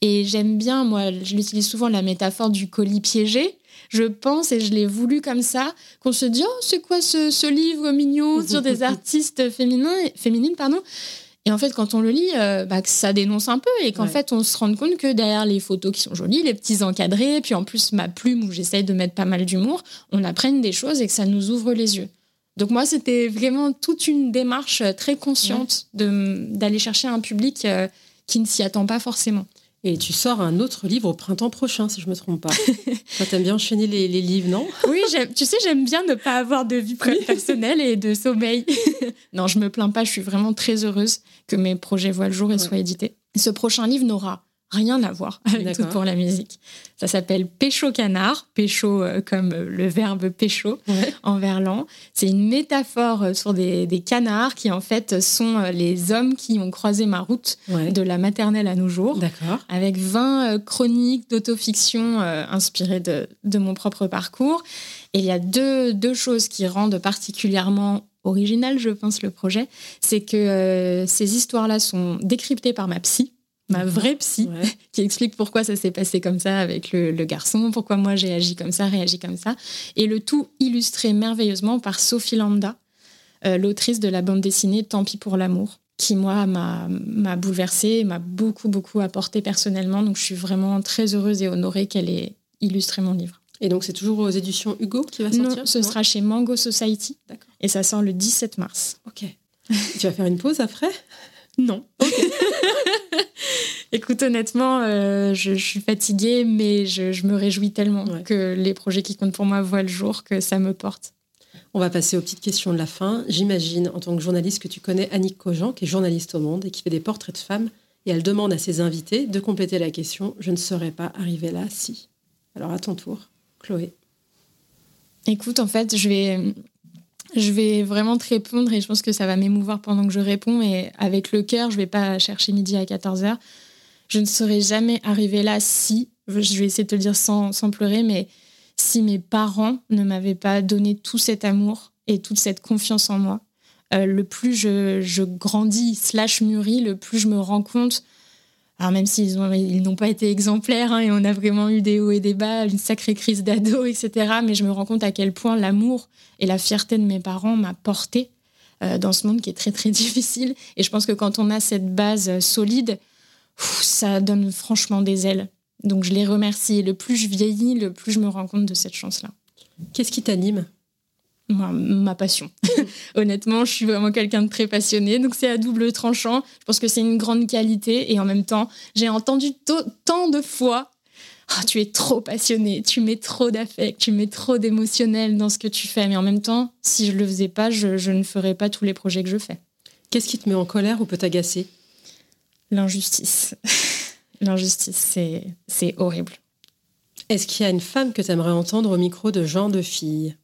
Et 0.00 0.24
j'aime 0.24 0.56
bien, 0.56 0.84
moi, 0.84 1.10
je 1.22 1.36
l'utilise 1.36 1.68
souvent, 1.68 1.88
la 1.88 2.00
métaphore 2.00 2.48
du 2.48 2.70
colis 2.70 3.02
piégé. 3.02 3.58
Je 3.90 4.04
pense, 4.04 4.52
et 4.52 4.60
je 4.60 4.72
l'ai 4.72 4.86
voulu 4.86 5.20
comme 5.20 5.42
ça, 5.42 5.74
qu'on 5.98 6.12
se 6.12 6.24
dit, 6.24 6.44
oh, 6.46 6.58
c'est 6.62 6.80
quoi 6.80 7.02
ce, 7.02 7.50
livre 7.52 7.90
mignon 7.90 8.40
sur 8.46 8.62
des 8.62 8.84
artistes 8.84 9.50
féminins, 9.50 10.08
féminines, 10.14 10.54
pardon. 10.56 10.80
Et 11.44 11.50
en 11.50 11.58
fait, 11.58 11.72
quand 11.72 11.94
on 11.94 12.00
le 12.00 12.10
lit, 12.10 12.30
euh, 12.36 12.64
bah, 12.66 12.82
ça 12.84 13.12
dénonce 13.12 13.48
un 13.48 13.58
peu 13.58 13.70
et 13.82 13.92
qu'en 13.92 14.06
fait, 14.06 14.32
on 14.32 14.44
se 14.44 14.56
rend 14.56 14.72
compte 14.74 14.96
que 14.96 15.12
derrière 15.12 15.44
les 15.44 15.58
photos 15.58 15.90
qui 15.90 16.02
sont 16.02 16.14
jolies, 16.14 16.44
les 16.44 16.54
petits 16.54 16.84
encadrés, 16.84 17.40
puis 17.40 17.54
en 17.54 17.64
plus 17.64 17.92
ma 17.92 18.08
plume 18.08 18.44
où 18.44 18.52
j'essaye 18.52 18.84
de 18.84 18.92
mettre 18.92 19.14
pas 19.14 19.24
mal 19.24 19.44
d'humour, 19.44 19.82
on 20.12 20.22
apprenne 20.22 20.60
des 20.60 20.72
choses 20.72 21.00
et 21.00 21.06
que 21.06 21.12
ça 21.12 21.26
nous 21.26 21.50
ouvre 21.50 21.72
les 21.72 21.96
yeux. 21.96 22.08
Donc 22.56 22.70
moi, 22.70 22.86
c'était 22.86 23.26
vraiment 23.26 23.72
toute 23.72 24.06
une 24.06 24.30
démarche 24.30 24.82
euh, 24.82 24.92
très 24.92 25.16
consciente 25.16 25.86
d'aller 25.94 26.78
chercher 26.78 27.08
un 27.08 27.20
public 27.20 27.64
euh, 27.64 27.88
qui 28.26 28.38
ne 28.38 28.46
s'y 28.46 28.62
attend 28.62 28.86
pas 28.86 29.00
forcément. 29.00 29.46
Et 29.82 29.96
tu 29.96 30.12
sors 30.12 30.42
un 30.42 30.60
autre 30.60 30.86
livre 30.86 31.08
au 31.08 31.14
printemps 31.14 31.48
prochain, 31.48 31.88
si 31.88 32.02
je 32.02 32.06
ne 32.06 32.10
me 32.10 32.16
trompe 32.16 32.42
pas. 32.42 32.50
tu 33.16 33.34
aimes 33.34 33.42
bien 33.42 33.54
enchaîner 33.54 33.86
les, 33.86 34.08
livres, 34.08 34.48
non? 34.48 34.66
Oui, 34.88 35.00
tu 35.34 35.46
sais, 35.46 35.56
j'aime 35.62 35.86
bien 35.86 36.04
ne 36.04 36.14
pas 36.14 36.36
avoir 36.36 36.66
de 36.66 36.76
vie 36.76 36.96
personnelle 36.96 37.80
et 37.80 37.96
de 37.96 38.12
sommeil. 38.12 38.66
non, 39.32 39.46
je 39.46 39.58
me 39.58 39.70
plains 39.70 39.88
pas, 39.88 40.04
je 40.04 40.10
suis 40.10 40.20
vraiment 40.20 40.52
très 40.52 40.84
heureuse 40.84 41.20
que 41.46 41.56
mes 41.56 41.76
projets 41.76 42.10
voient 42.10 42.28
le 42.28 42.34
jour 42.34 42.52
et 42.52 42.58
soient 42.58 42.76
édités. 42.76 43.16
Ce 43.36 43.48
prochain 43.48 43.86
livre 43.86 44.04
n'aura 44.04 44.49
rien 44.70 45.02
à 45.02 45.12
voir 45.12 45.40
avec 45.44 45.76
tout 45.76 45.86
pour 45.86 46.04
la 46.04 46.14
musique. 46.14 46.60
Ça 46.96 47.06
s'appelle 47.06 47.46
Pécho 47.46 47.92
Canard, 47.92 48.46
pécho 48.54 49.02
euh, 49.02 49.20
comme 49.20 49.52
euh, 49.52 49.64
le 49.68 49.88
verbe 49.88 50.28
pécho 50.28 50.78
en 51.22 51.38
verlan. 51.38 51.86
C'est 52.14 52.28
une 52.28 52.48
métaphore 52.48 53.22
euh, 53.22 53.34
sur 53.34 53.54
des, 53.54 54.02
canards 54.04 54.54
qui 54.54 54.70
en 54.70 54.80
fait 54.80 55.20
sont 55.20 55.62
les 55.72 56.12
hommes 56.12 56.34
qui 56.34 56.58
ont 56.58 56.70
croisé 56.70 57.04
ma 57.06 57.20
route 57.20 57.58
de 57.68 58.02
la 58.02 58.16
maternelle 58.18 58.66
à 58.66 58.74
nos 58.74 58.88
jours. 58.88 59.18
Avec 59.68 59.98
20 59.98 60.64
chroniques 60.64 61.28
d'autofiction 61.28 62.20
inspirées 62.20 63.00
de, 63.00 63.28
de, 63.44 63.58
mon 63.58 63.74
propre 63.74 64.06
parcours. 64.06 64.62
Et 65.12 65.18
il 65.18 65.24
y 65.24 65.30
a 65.30 65.38
deux, 65.38 65.92
deux 65.92 66.14
choses 66.14 66.48
qui 66.48 66.66
rendent 66.66 66.98
particulièrement 66.98 68.06
original, 68.24 68.78
je 68.78 68.90
pense, 68.90 69.22
le 69.22 69.30
projet. 69.30 69.68
C'est 70.00 70.22
que 70.22 71.04
ces 71.06 71.36
histoires-là 71.36 71.78
sont 71.78 72.18
décryptées 72.22 72.72
par 72.72 72.88
ma 72.88 73.00
psy 73.00 73.32
ma 73.70 73.84
vraie 73.84 74.16
psy, 74.16 74.48
qui 74.92 75.00
explique 75.00 75.36
pourquoi 75.36 75.64
ça 75.64 75.76
s'est 75.76 75.90
passé 75.90 76.20
comme 76.20 76.38
ça 76.38 76.58
avec 76.58 76.92
le, 76.92 77.12
garçon, 77.24 77.70
pourquoi 77.70 77.96
moi 77.96 78.16
j'ai 78.16 78.32
agi 78.32 78.56
comme 78.56 78.72
ça, 78.72 78.86
réagi 78.86 79.18
comme 79.18 79.36
ça. 79.36 79.56
Et 79.96 80.06
le 80.06 80.20
tout 80.20 80.48
illustré 80.58 81.12
merveilleusement 81.12 81.78
par 81.78 82.00
Sophie 82.00 82.36
Lambda, 82.36 82.76
euh, 83.46 83.56
l'autrice 83.56 84.00
de 84.00 84.08
la 84.08 84.22
bande 84.22 84.40
dessinée 84.40 84.82
Tant 84.82 85.04
pis 85.04 85.16
pour 85.16 85.36
l'amour, 85.36 85.80
qui 85.96 86.16
moi 86.16 86.46
m'a 86.46 87.36
bouleversée, 87.36 88.04
m'a 88.04 88.18
beaucoup, 88.18 88.68
beaucoup 88.68 89.00
apporté 89.00 89.42
personnellement. 89.42 90.02
Donc 90.02 90.16
je 90.16 90.22
suis 90.22 90.34
vraiment 90.34 90.80
très 90.82 91.14
heureuse 91.14 91.42
et 91.42 91.48
honorée 91.48 91.86
qu'elle 91.86 92.08
ait 92.10 92.34
illustré 92.60 93.02
mon 93.02 93.14
livre. 93.14 93.40
Et 93.60 93.68
donc 93.68 93.84
c'est 93.84 93.92
toujours 93.92 94.18
aux 94.18 94.30
éditions 94.30 94.76
Hugo 94.80 95.04
qui 95.04 95.22
va 95.22 95.30
sortir 95.30 95.56
Non, 95.58 95.66
ce 95.66 95.82
sera 95.82 96.02
chez 96.02 96.22
Mango 96.22 96.56
Society. 96.56 97.18
Et 97.60 97.68
ça 97.68 97.82
sort 97.82 98.02
le 98.02 98.12
17 98.12 98.58
mars. 98.58 98.98
Ok. 99.06 99.24
tu 99.98 100.06
vas 100.06 100.12
faire 100.12 100.26
une 100.26 100.38
pause 100.38 100.60
après? 100.60 100.90
Non. 101.58 101.84
Écoute, 103.92 104.22
honnêtement, 104.22 104.80
euh, 104.82 105.34
je, 105.34 105.52
suis 105.52 105.80
fatiguée, 105.80 106.44
mais 106.44 106.86
je, 106.86 107.26
me 107.26 107.34
réjouis 107.34 107.72
tellement 107.72 108.04
que 108.24 108.54
les 108.56 108.74
projets 108.74 109.02
qui 109.02 109.16
comptent 109.16 109.34
pour 109.34 109.46
moi 109.46 109.62
voient 109.62 109.82
le 109.82 109.88
jour, 109.88 110.24
que 110.24 110.40
ça 110.40 110.58
me 110.58 110.74
porte. 110.74 111.14
On 111.74 111.80
va 111.80 111.90
passer 111.90 112.16
aux 112.16 112.20
petites 112.20 112.40
questions 112.40 112.72
de 112.72 112.78
la 112.78 112.86
fin. 112.86 113.24
J'imagine, 113.28 113.90
en 113.94 114.00
tant 114.00 114.16
que 114.16 114.22
journaliste, 114.22 114.60
que 114.60 114.68
tu 114.68 114.80
connais 114.80 115.10
Annick 115.10 115.38
Cogent, 115.38 115.72
qui 115.72 115.84
est 115.84 115.88
journaliste 115.88 116.34
au 116.34 116.40
Monde 116.40 116.64
et 116.64 116.70
qui 116.70 116.82
fait 116.82 116.90
des 116.90 117.00
portraits 117.00 117.34
de 117.34 117.40
femmes. 117.40 117.70
Et 118.06 118.10
elle 118.10 118.22
demande 118.22 118.52
à 118.52 118.58
ses 118.58 118.80
invités 118.80 119.26
de 119.26 119.40
compléter 119.40 119.78
la 119.78 119.90
question 119.90 120.34
Je 120.38 120.50
ne 120.50 120.56
serais 120.56 120.90
pas 120.90 121.12
arrivée 121.18 121.50
là 121.50 121.64
si. 121.68 122.08
Alors, 122.56 122.72
à 122.72 122.78
ton 122.78 122.94
tour, 122.94 123.28
Chloé. 123.60 123.92
Écoute, 125.26 125.60
en 125.60 125.66
fait, 125.66 125.96
je 125.96 126.08
vais, 126.08 126.54
je 127.36 127.52
vais 127.52 127.82
vraiment 127.82 128.18
te 128.18 128.28
répondre 128.28 128.72
et 128.72 128.80
je 128.80 128.86
pense 128.86 129.02
que 129.02 129.12
ça 129.12 129.26
va 129.26 129.36
m'émouvoir 129.36 129.80
pendant 129.80 130.06
que 130.06 130.12
je 130.12 130.20
réponds. 130.20 130.62
Et 130.62 130.90
avec 130.98 131.32
le 131.32 131.42
cœur, 131.42 131.70
je 131.70 131.76
vais 131.76 131.86
pas 131.86 132.18
chercher 132.18 132.52
midi 132.52 132.76
à 132.76 132.84
14h. 132.84 133.36
Je 134.08 134.18
ne 134.18 134.24
serais 134.24 134.60
jamais 134.60 135.00
arrivée 135.04 135.42
là 135.42 135.60
si, 135.60 136.10
je 136.26 136.58
vais 136.58 136.66
essayer 136.66 136.84
de 136.84 136.88
te 136.88 136.94
le 136.94 137.00
dire 137.00 137.16
sans, 137.16 137.52
pleurer, 137.70 138.02
mais 138.02 138.28
si 138.76 139.02
mes 139.02 139.18
parents 139.18 139.78
ne 139.90 140.02
m'avaient 140.02 140.34
pas 140.34 140.62
donné 140.62 140.96
tout 140.96 141.18
cet 141.18 141.44
amour 141.44 141.92
et 142.06 142.20
toute 142.20 142.38
cette 142.38 142.60
confiance 142.60 143.10
en 143.10 143.18
moi. 143.18 143.40
Euh, 143.92 144.06
le 144.06 144.24
plus 144.24 144.54
je, 144.54 145.00
je, 145.00 145.22
grandis, 145.22 145.94
slash 145.94 146.40
mûris, 146.40 146.80
le 146.80 146.96
plus 146.96 147.18
je 147.18 147.28
me 147.28 147.38
rends 147.38 147.62
compte 147.62 148.04
même 148.90 149.04
s'ils 149.04 149.38
ils 149.54 149.82
n'ont 149.82 149.96
pas 149.96 150.08
été 150.08 150.30
exemplaires 150.30 150.92
hein, 150.92 151.00
et 151.00 151.10
on 151.10 151.22
a 151.24 151.32
vraiment 151.34 151.68
eu 151.68 151.82
des 151.82 152.00
hauts 152.00 152.12
et 152.12 152.20
des 152.20 152.32
bas, 152.32 152.64
une 152.64 152.78
sacrée 152.78 153.14
crise 153.14 153.44
d'ado, 153.44 153.84
etc. 153.84 154.40
Mais 154.42 154.54
je 154.54 154.64
me 154.64 154.70
rends 154.70 154.86
compte 154.86 155.04
à 155.04 155.12
quel 155.12 155.32
point 155.32 155.54
l'amour 155.54 156.08
et 156.38 156.46
la 156.46 156.56
fierté 156.56 156.96
de 156.96 157.04
mes 157.04 157.20
parents 157.20 157.56
m'a 157.56 157.74
porté 157.74 158.30
euh, 158.82 158.96
dans 158.96 159.12
ce 159.12 159.26
monde 159.26 159.42
qui 159.42 159.50
est 159.50 159.54
très 159.54 159.72
très 159.72 159.90
difficile. 160.02 160.54
Et 160.78 160.82
je 160.82 160.90
pense 160.90 161.04
que 161.04 161.12
quand 161.12 161.38
on 161.38 161.50
a 161.50 161.60
cette 161.60 161.94
base 161.94 162.30
euh, 162.30 162.40
solide, 162.40 162.98
ça 163.56 164.20
donne 164.20 164.50
franchement 164.50 165.02
des 165.02 165.26
ailes. 165.26 165.48
Donc 165.84 166.04
je 166.04 166.14
les 166.14 166.26
remercie. 166.26 166.82
le 166.82 166.94
plus 166.94 167.16
je 167.16 167.28
vieillis, 167.28 167.74
le 167.78 167.92
plus 167.92 168.12
je 168.12 168.20
me 168.20 168.28
rends 168.28 168.46
compte 168.46 168.64
de 168.64 168.74
cette 168.74 168.94
chance-là. 168.94 169.30
Qu'est-ce 169.92 170.12
qui 170.12 170.22
t'anime? 170.22 170.64
Ma, 171.50 172.14
passion. 172.14 172.50
Honnêtement, 173.14 173.64
je 173.64 173.72
suis 173.72 173.84
vraiment 173.84 174.12
quelqu'un 174.12 174.42
de 174.42 174.48
très 174.48 174.66
passionné, 174.66 175.18
donc 175.18 175.34
c'est 175.34 175.48
à 175.48 175.58
double 175.58 175.92
tranchant. 175.92 176.42
Je 176.60 176.64
pense 176.64 176.78
que 176.78 176.88
c'est 176.88 177.00
une 177.00 177.18
grande 177.18 177.46
qualité 177.46 178.12
et 178.12 178.20
en 178.20 178.24
même 178.24 178.44
temps, 178.44 178.68
j'ai 178.94 179.08
entendu 179.08 179.52
tant 180.04 180.28
de 180.28 180.40
fois 180.40 180.90
ah, 181.52 181.64
tu 181.66 181.80
es 181.80 181.86
trop 181.86 182.20
passionné, 182.20 182.80
tu 182.82 183.00
mets 183.00 183.16
trop 183.16 183.50
d'affect, 183.50 184.00
tu 184.00 184.12
mets 184.12 184.28
trop 184.28 184.58
d'émotionnel 184.58 185.36
dans 185.36 185.48
ce 185.48 185.58
que 185.58 185.66
tu 185.66 185.88
fais. 185.88 186.06
Mais 186.06 186.16
en 186.16 186.22
même 186.22 186.40
temps, 186.40 186.72
si 186.80 187.06
je 187.06 187.12
le 187.12 187.26
faisais 187.26 187.48
pas, 187.48 187.70
je, 187.70 187.96
je 187.96 188.12
ne 188.12 188.22
ferais 188.22 188.54
pas 188.54 188.70
tous 188.70 188.84
les 188.84 188.94
projets 188.94 189.24
que 189.24 189.28
je 189.28 189.38
fais. 189.38 189.58
Qu'est-ce 190.10 190.28
qui 190.28 190.38
te 190.38 190.48
met 190.48 190.54
en 190.54 190.64
colère 190.64 191.00
ou 191.00 191.06
peut 191.06 191.16
t'agacer? 191.16 191.66
L'injustice. 192.70 193.56
L'injustice, 194.40 195.18
c'est 195.66 195.94
horrible. 195.96 196.34
Est-ce 197.28 197.46
qu'il 197.46 197.64
y 197.64 197.66
a 197.66 197.70
une 197.70 197.80
femme 197.80 198.12
que 198.12 198.22
tu 198.22 198.30
aimerais 198.30 198.52
entendre 198.52 198.90
au 198.90 198.96
micro 198.96 199.30
de 199.30 199.44
genre 199.44 199.70
de 199.70 199.82
fille 199.82 200.36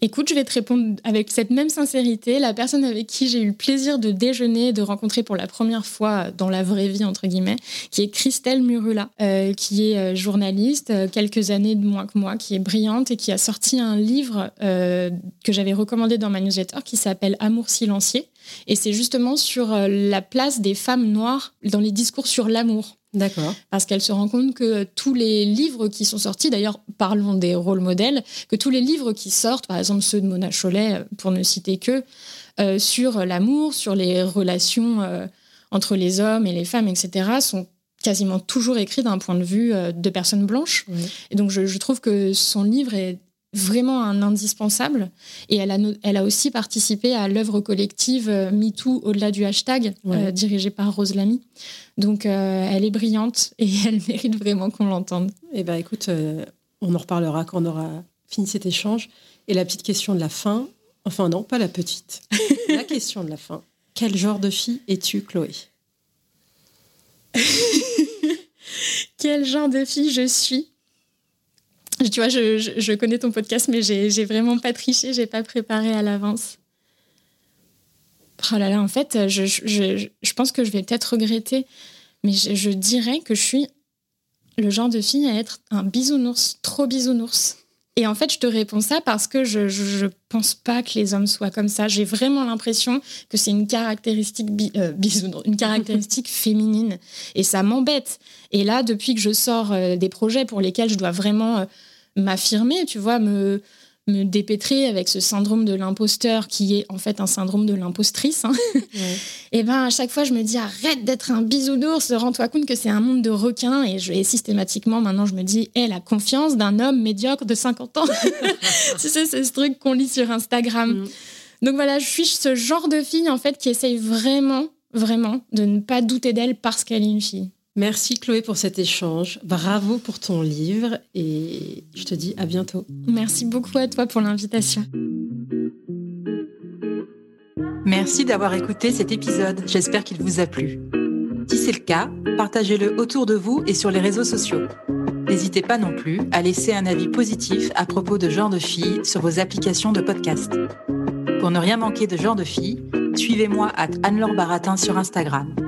Écoute, 0.00 0.28
je 0.28 0.34
vais 0.34 0.44
te 0.44 0.52
répondre 0.52 0.96
avec 1.04 1.30
cette 1.30 1.50
même 1.50 1.68
sincérité. 1.68 2.38
La 2.38 2.54
personne 2.54 2.84
avec 2.84 3.06
qui 3.06 3.28
j'ai 3.28 3.42
eu 3.42 3.48
le 3.48 3.52
plaisir 3.52 3.98
de 3.98 4.10
déjeuner, 4.10 4.72
de 4.72 4.82
rencontrer 4.82 5.22
pour 5.22 5.36
la 5.36 5.46
première 5.46 5.86
fois 5.86 6.30
dans 6.30 6.48
la 6.48 6.62
vraie 6.62 6.88
vie, 6.88 7.04
entre 7.04 7.26
guillemets, 7.26 7.56
qui 7.90 8.02
est 8.02 8.08
Christelle 8.08 8.62
Murula, 8.62 9.10
euh, 9.20 9.52
qui 9.54 9.90
est 9.90 9.98
euh, 9.98 10.14
journaliste, 10.14 10.90
euh, 10.90 11.08
quelques 11.08 11.50
années 11.50 11.74
de 11.74 11.84
moins 11.84 12.06
que 12.06 12.18
moi, 12.18 12.36
qui 12.36 12.54
est 12.54 12.58
brillante 12.58 13.10
et 13.10 13.16
qui 13.16 13.32
a 13.32 13.38
sorti 13.38 13.80
un 13.80 13.96
livre 13.96 14.50
que 14.60 15.52
j'avais 15.52 15.72
recommandé 15.72 16.18
dans 16.18 16.30
ma 16.30 16.40
newsletter 16.40 16.78
qui 16.84 16.96
s'appelle 16.96 17.36
Amour 17.40 17.68
silencieux. 17.68 18.22
Et 18.66 18.76
c'est 18.76 18.92
justement 18.92 19.36
sur 19.36 19.68
la 19.68 20.22
place 20.22 20.60
des 20.60 20.74
femmes 20.74 21.10
noires 21.10 21.54
dans 21.64 21.80
les 21.80 21.92
discours 21.92 22.26
sur 22.26 22.48
l'amour. 22.48 22.98
D'accord. 23.14 23.54
Parce 23.70 23.86
qu'elle 23.86 24.02
se 24.02 24.12
rend 24.12 24.28
compte 24.28 24.54
que 24.54 24.84
tous 24.84 25.14
les 25.14 25.46
livres 25.46 25.88
qui 25.88 26.04
sont 26.04 26.18
sortis, 26.18 26.50
d'ailleurs, 26.50 26.80
parlons 26.98 27.34
des 27.34 27.54
rôles 27.54 27.80
modèles, 27.80 28.22
que 28.48 28.56
tous 28.56 28.70
les 28.70 28.82
livres 28.82 29.12
qui 29.12 29.30
sortent, 29.30 29.66
par 29.66 29.78
exemple 29.78 30.02
ceux 30.02 30.20
de 30.20 30.26
Mona 30.26 30.50
Chollet, 30.50 31.04
pour 31.16 31.30
ne 31.30 31.42
citer 31.42 31.78
que, 31.78 32.04
euh, 32.60 32.78
sur 32.78 33.24
l'amour, 33.24 33.72
sur 33.72 33.94
les 33.94 34.22
relations 34.22 35.00
euh, 35.00 35.26
entre 35.70 35.96
les 35.96 36.20
hommes 36.20 36.46
et 36.46 36.52
les 36.52 36.66
femmes, 36.66 36.88
etc., 36.88 37.40
sont 37.40 37.66
quasiment 38.02 38.38
toujours 38.38 38.78
écrits 38.78 39.02
d'un 39.02 39.18
point 39.18 39.34
de 39.34 39.44
vue 39.44 39.72
euh, 39.72 39.90
de 39.90 40.10
personnes 40.10 40.44
blanches. 40.44 40.86
Et 41.30 41.36
donc, 41.36 41.50
je, 41.50 41.78
trouve 41.78 42.00
que 42.00 42.32
son 42.34 42.62
livre 42.62 42.94
est 42.94 43.18
vraiment 43.52 44.02
un 44.02 44.22
indispensable. 44.22 45.10
Et 45.48 45.56
elle 45.56 45.70
a, 45.70 45.78
elle 46.02 46.16
a 46.16 46.24
aussi 46.24 46.50
participé 46.50 47.14
à 47.14 47.28
l'œuvre 47.28 47.60
collective 47.60 48.28
MeToo 48.52 49.00
au-delà 49.04 49.30
du 49.30 49.44
hashtag, 49.44 49.94
dirigée 50.32 50.70
par 50.70 50.94
Rose 50.94 51.14
Lamy. 51.14 51.40
Donc, 51.98 52.24
euh, 52.24 52.68
elle 52.70 52.84
est 52.84 52.90
brillante 52.90 53.52
et 53.58 53.68
elle 53.86 54.00
mérite 54.08 54.36
vraiment 54.36 54.70
qu'on 54.70 54.86
l'entende. 54.86 55.32
Eh 55.52 55.64
bien, 55.64 55.74
écoute, 55.74 56.08
euh, 56.08 56.46
on 56.80 56.94
en 56.94 56.98
reparlera 56.98 57.44
quand 57.44 57.60
on 57.62 57.66
aura 57.66 58.04
fini 58.26 58.46
cet 58.46 58.64
échange. 58.64 59.10
Et 59.48 59.54
la 59.54 59.64
petite 59.64 59.82
question 59.82 60.14
de 60.14 60.20
la 60.20 60.28
fin, 60.28 60.68
enfin 61.04 61.28
non, 61.28 61.42
pas 61.42 61.58
la 61.58 61.68
petite, 61.68 62.22
la 62.68 62.84
question 62.84 63.24
de 63.24 63.30
la 63.30 63.36
fin. 63.36 63.62
Quel 63.94 64.16
genre 64.16 64.38
de 64.38 64.50
fille 64.50 64.80
es-tu, 64.86 65.22
Chloé? 65.22 65.50
Quel 69.18 69.44
genre 69.44 69.68
de 69.68 69.84
fille 69.84 70.12
je 70.12 70.26
suis? 70.26 70.68
Tu 71.98 72.20
vois, 72.20 72.28
je, 72.28 72.94
connais 72.94 73.18
ton 73.18 73.32
podcast, 73.32 73.68
mais 73.68 73.82
j'ai 73.82 74.24
vraiment 74.24 74.58
pas 74.58 74.72
triché, 74.72 75.12
j'ai 75.12 75.26
pas 75.26 75.42
préparé 75.42 75.92
à 75.92 76.02
l'avance. 76.02 76.58
Oh 78.52 78.56
là 78.56 78.70
là, 78.70 78.80
en 78.80 78.88
fait, 78.88 79.28
je, 79.28 79.46
je, 79.46 80.32
pense 80.34 80.52
que 80.52 80.64
je 80.64 80.70
vais 80.70 80.82
peut-être 80.82 81.04
regretter, 81.04 81.66
mais 82.22 82.32
je, 82.32 82.70
dirais 82.70 83.20
que 83.20 83.34
je 83.34 83.42
suis 83.42 83.66
le 84.56 84.70
genre 84.70 84.88
de 84.88 85.00
fille 85.00 85.26
à 85.26 85.34
être 85.34 85.60
un 85.70 85.82
bisounours, 85.82 86.58
trop 86.62 86.86
bisounours. 86.86 87.56
Et 87.96 88.06
en 88.06 88.14
fait, 88.14 88.32
je 88.32 88.38
te 88.38 88.46
réponds 88.46 88.80
ça 88.80 89.00
parce 89.00 89.26
que 89.26 89.42
je 89.42 90.04
ne 90.04 90.10
pense 90.28 90.54
pas 90.54 90.84
que 90.84 90.90
les 90.94 91.14
hommes 91.14 91.26
soient 91.26 91.50
comme 91.50 91.66
ça. 91.66 91.88
J'ai 91.88 92.04
vraiment 92.04 92.44
l'impression 92.44 93.00
que 93.28 93.36
c'est 93.36 93.50
une 93.50 93.66
caractéristique, 93.66 94.48
euh, 94.76 94.92
une 95.44 95.56
caractéristique 95.56 96.28
féminine. 96.30 96.98
Et 97.34 97.42
ça 97.42 97.64
m'embête. 97.64 98.20
Et 98.52 98.62
là, 98.62 98.84
depuis 98.84 99.16
que 99.16 99.20
je 99.20 99.32
sors 99.32 99.72
euh, 99.72 99.96
des 99.96 100.08
projets 100.08 100.44
pour 100.44 100.60
lesquels 100.60 100.88
je 100.88 100.94
dois 100.94 101.10
vraiment 101.10 101.58
euh, 101.58 101.64
m'affirmer, 102.18 102.84
tu 102.86 102.98
vois, 102.98 103.18
me, 103.18 103.62
me 104.08 104.24
dépêtrer 104.24 104.86
avec 104.86 105.08
ce 105.08 105.20
syndrome 105.20 105.64
de 105.64 105.74
l'imposteur 105.74 106.48
qui 106.48 106.76
est 106.76 106.86
en 106.88 106.98
fait 106.98 107.20
un 107.20 107.26
syndrome 107.26 107.66
de 107.66 107.74
l'impostrice. 107.74 108.44
Hein. 108.44 108.52
Et 109.52 109.62
ben 109.62 109.84
à 109.84 109.90
chaque 109.90 110.10
fois 110.10 110.24
je 110.24 110.32
me 110.32 110.42
dis 110.42 110.56
arrête 110.56 111.04
d'être 111.04 111.30
un 111.30 111.42
bisounours, 111.42 112.12
rends-toi 112.12 112.48
compte 112.48 112.66
que 112.66 112.74
c'est 112.74 112.88
un 112.88 113.00
monde 113.00 113.22
de 113.22 113.30
requins 113.30 113.84
et 113.84 113.98
je 113.98 114.22
systématiquement 114.22 115.00
maintenant 115.00 115.26
je 115.26 115.34
me 115.34 115.42
dis 115.42 115.70
hé 115.74 115.86
la 115.86 116.00
confiance 116.00 116.56
d'un 116.56 116.80
homme 116.80 117.00
médiocre 117.00 117.44
de 117.44 117.54
50 117.54 117.98
ans. 117.98 118.04
tu 119.00 119.08
sais 119.08 119.26
c'est 119.26 119.44
ce 119.44 119.52
truc 119.52 119.78
qu'on 119.78 119.92
lit 119.92 120.08
sur 120.08 120.30
Instagram. 120.30 120.90
Mm. 120.90 121.08
Donc 121.62 121.74
voilà, 121.74 121.98
je 121.98 122.06
suis 122.06 122.26
ce 122.26 122.54
genre 122.54 122.88
de 122.88 123.02
fille 123.02 123.28
en 123.28 123.38
fait 123.38 123.58
qui 123.58 123.68
essaye 123.68 123.98
vraiment 123.98 124.66
vraiment 124.92 125.42
de 125.52 125.64
ne 125.64 125.80
pas 125.80 126.00
douter 126.00 126.32
d'elle 126.32 126.56
parce 126.56 126.84
qu'elle 126.84 127.02
est 127.02 127.10
une 127.10 127.20
fille. 127.20 127.50
Merci 127.78 128.14
Chloé 128.16 128.42
pour 128.42 128.56
cet 128.56 128.80
échange. 128.80 129.38
Bravo 129.44 129.98
pour 129.98 130.18
ton 130.18 130.42
livre 130.42 130.98
et 131.14 131.84
je 131.94 132.02
te 132.02 132.12
dis 132.12 132.34
à 132.36 132.44
bientôt. 132.44 132.84
Merci 133.06 133.44
beaucoup 133.44 133.78
à 133.78 133.86
toi 133.86 134.08
pour 134.08 134.20
l'invitation. 134.20 134.84
Merci 137.84 138.24
d'avoir 138.24 138.52
écouté 138.54 138.90
cet 138.90 139.12
épisode. 139.12 139.62
J'espère 139.66 140.02
qu'il 140.02 140.16
vous 140.20 140.40
a 140.40 140.48
plu. 140.48 140.80
Si 141.48 141.56
c'est 141.56 141.70
le 141.70 141.78
cas, 141.78 142.10
partagez-le 142.36 142.98
autour 143.00 143.26
de 143.26 143.34
vous 143.34 143.62
et 143.68 143.74
sur 143.74 143.92
les 143.92 144.00
réseaux 144.00 144.24
sociaux. 144.24 144.66
N'hésitez 145.28 145.62
pas 145.62 145.78
non 145.78 145.94
plus 145.94 146.20
à 146.32 146.42
laisser 146.42 146.74
un 146.74 146.84
avis 146.84 147.06
positif 147.06 147.70
à 147.76 147.86
propos 147.86 148.18
de 148.18 148.28
Genre 148.28 148.50
de 148.50 148.58
Filles 148.58 149.04
sur 149.04 149.20
vos 149.20 149.38
applications 149.38 149.92
de 149.92 150.00
podcast. 150.00 150.50
Pour 151.38 151.52
ne 151.52 151.60
rien 151.60 151.76
manquer 151.76 152.08
de 152.08 152.16
Genre 152.16 152.34
de 152.34 152.42
Filles, 152.42 152.82
suivez-moi 153.14 153.70
à 153.76 153.86
Anne-Laure 154.02 154.34
Baratin 154.34 154.76
sur 154.76 154.98
Instagram. 154.98 155.67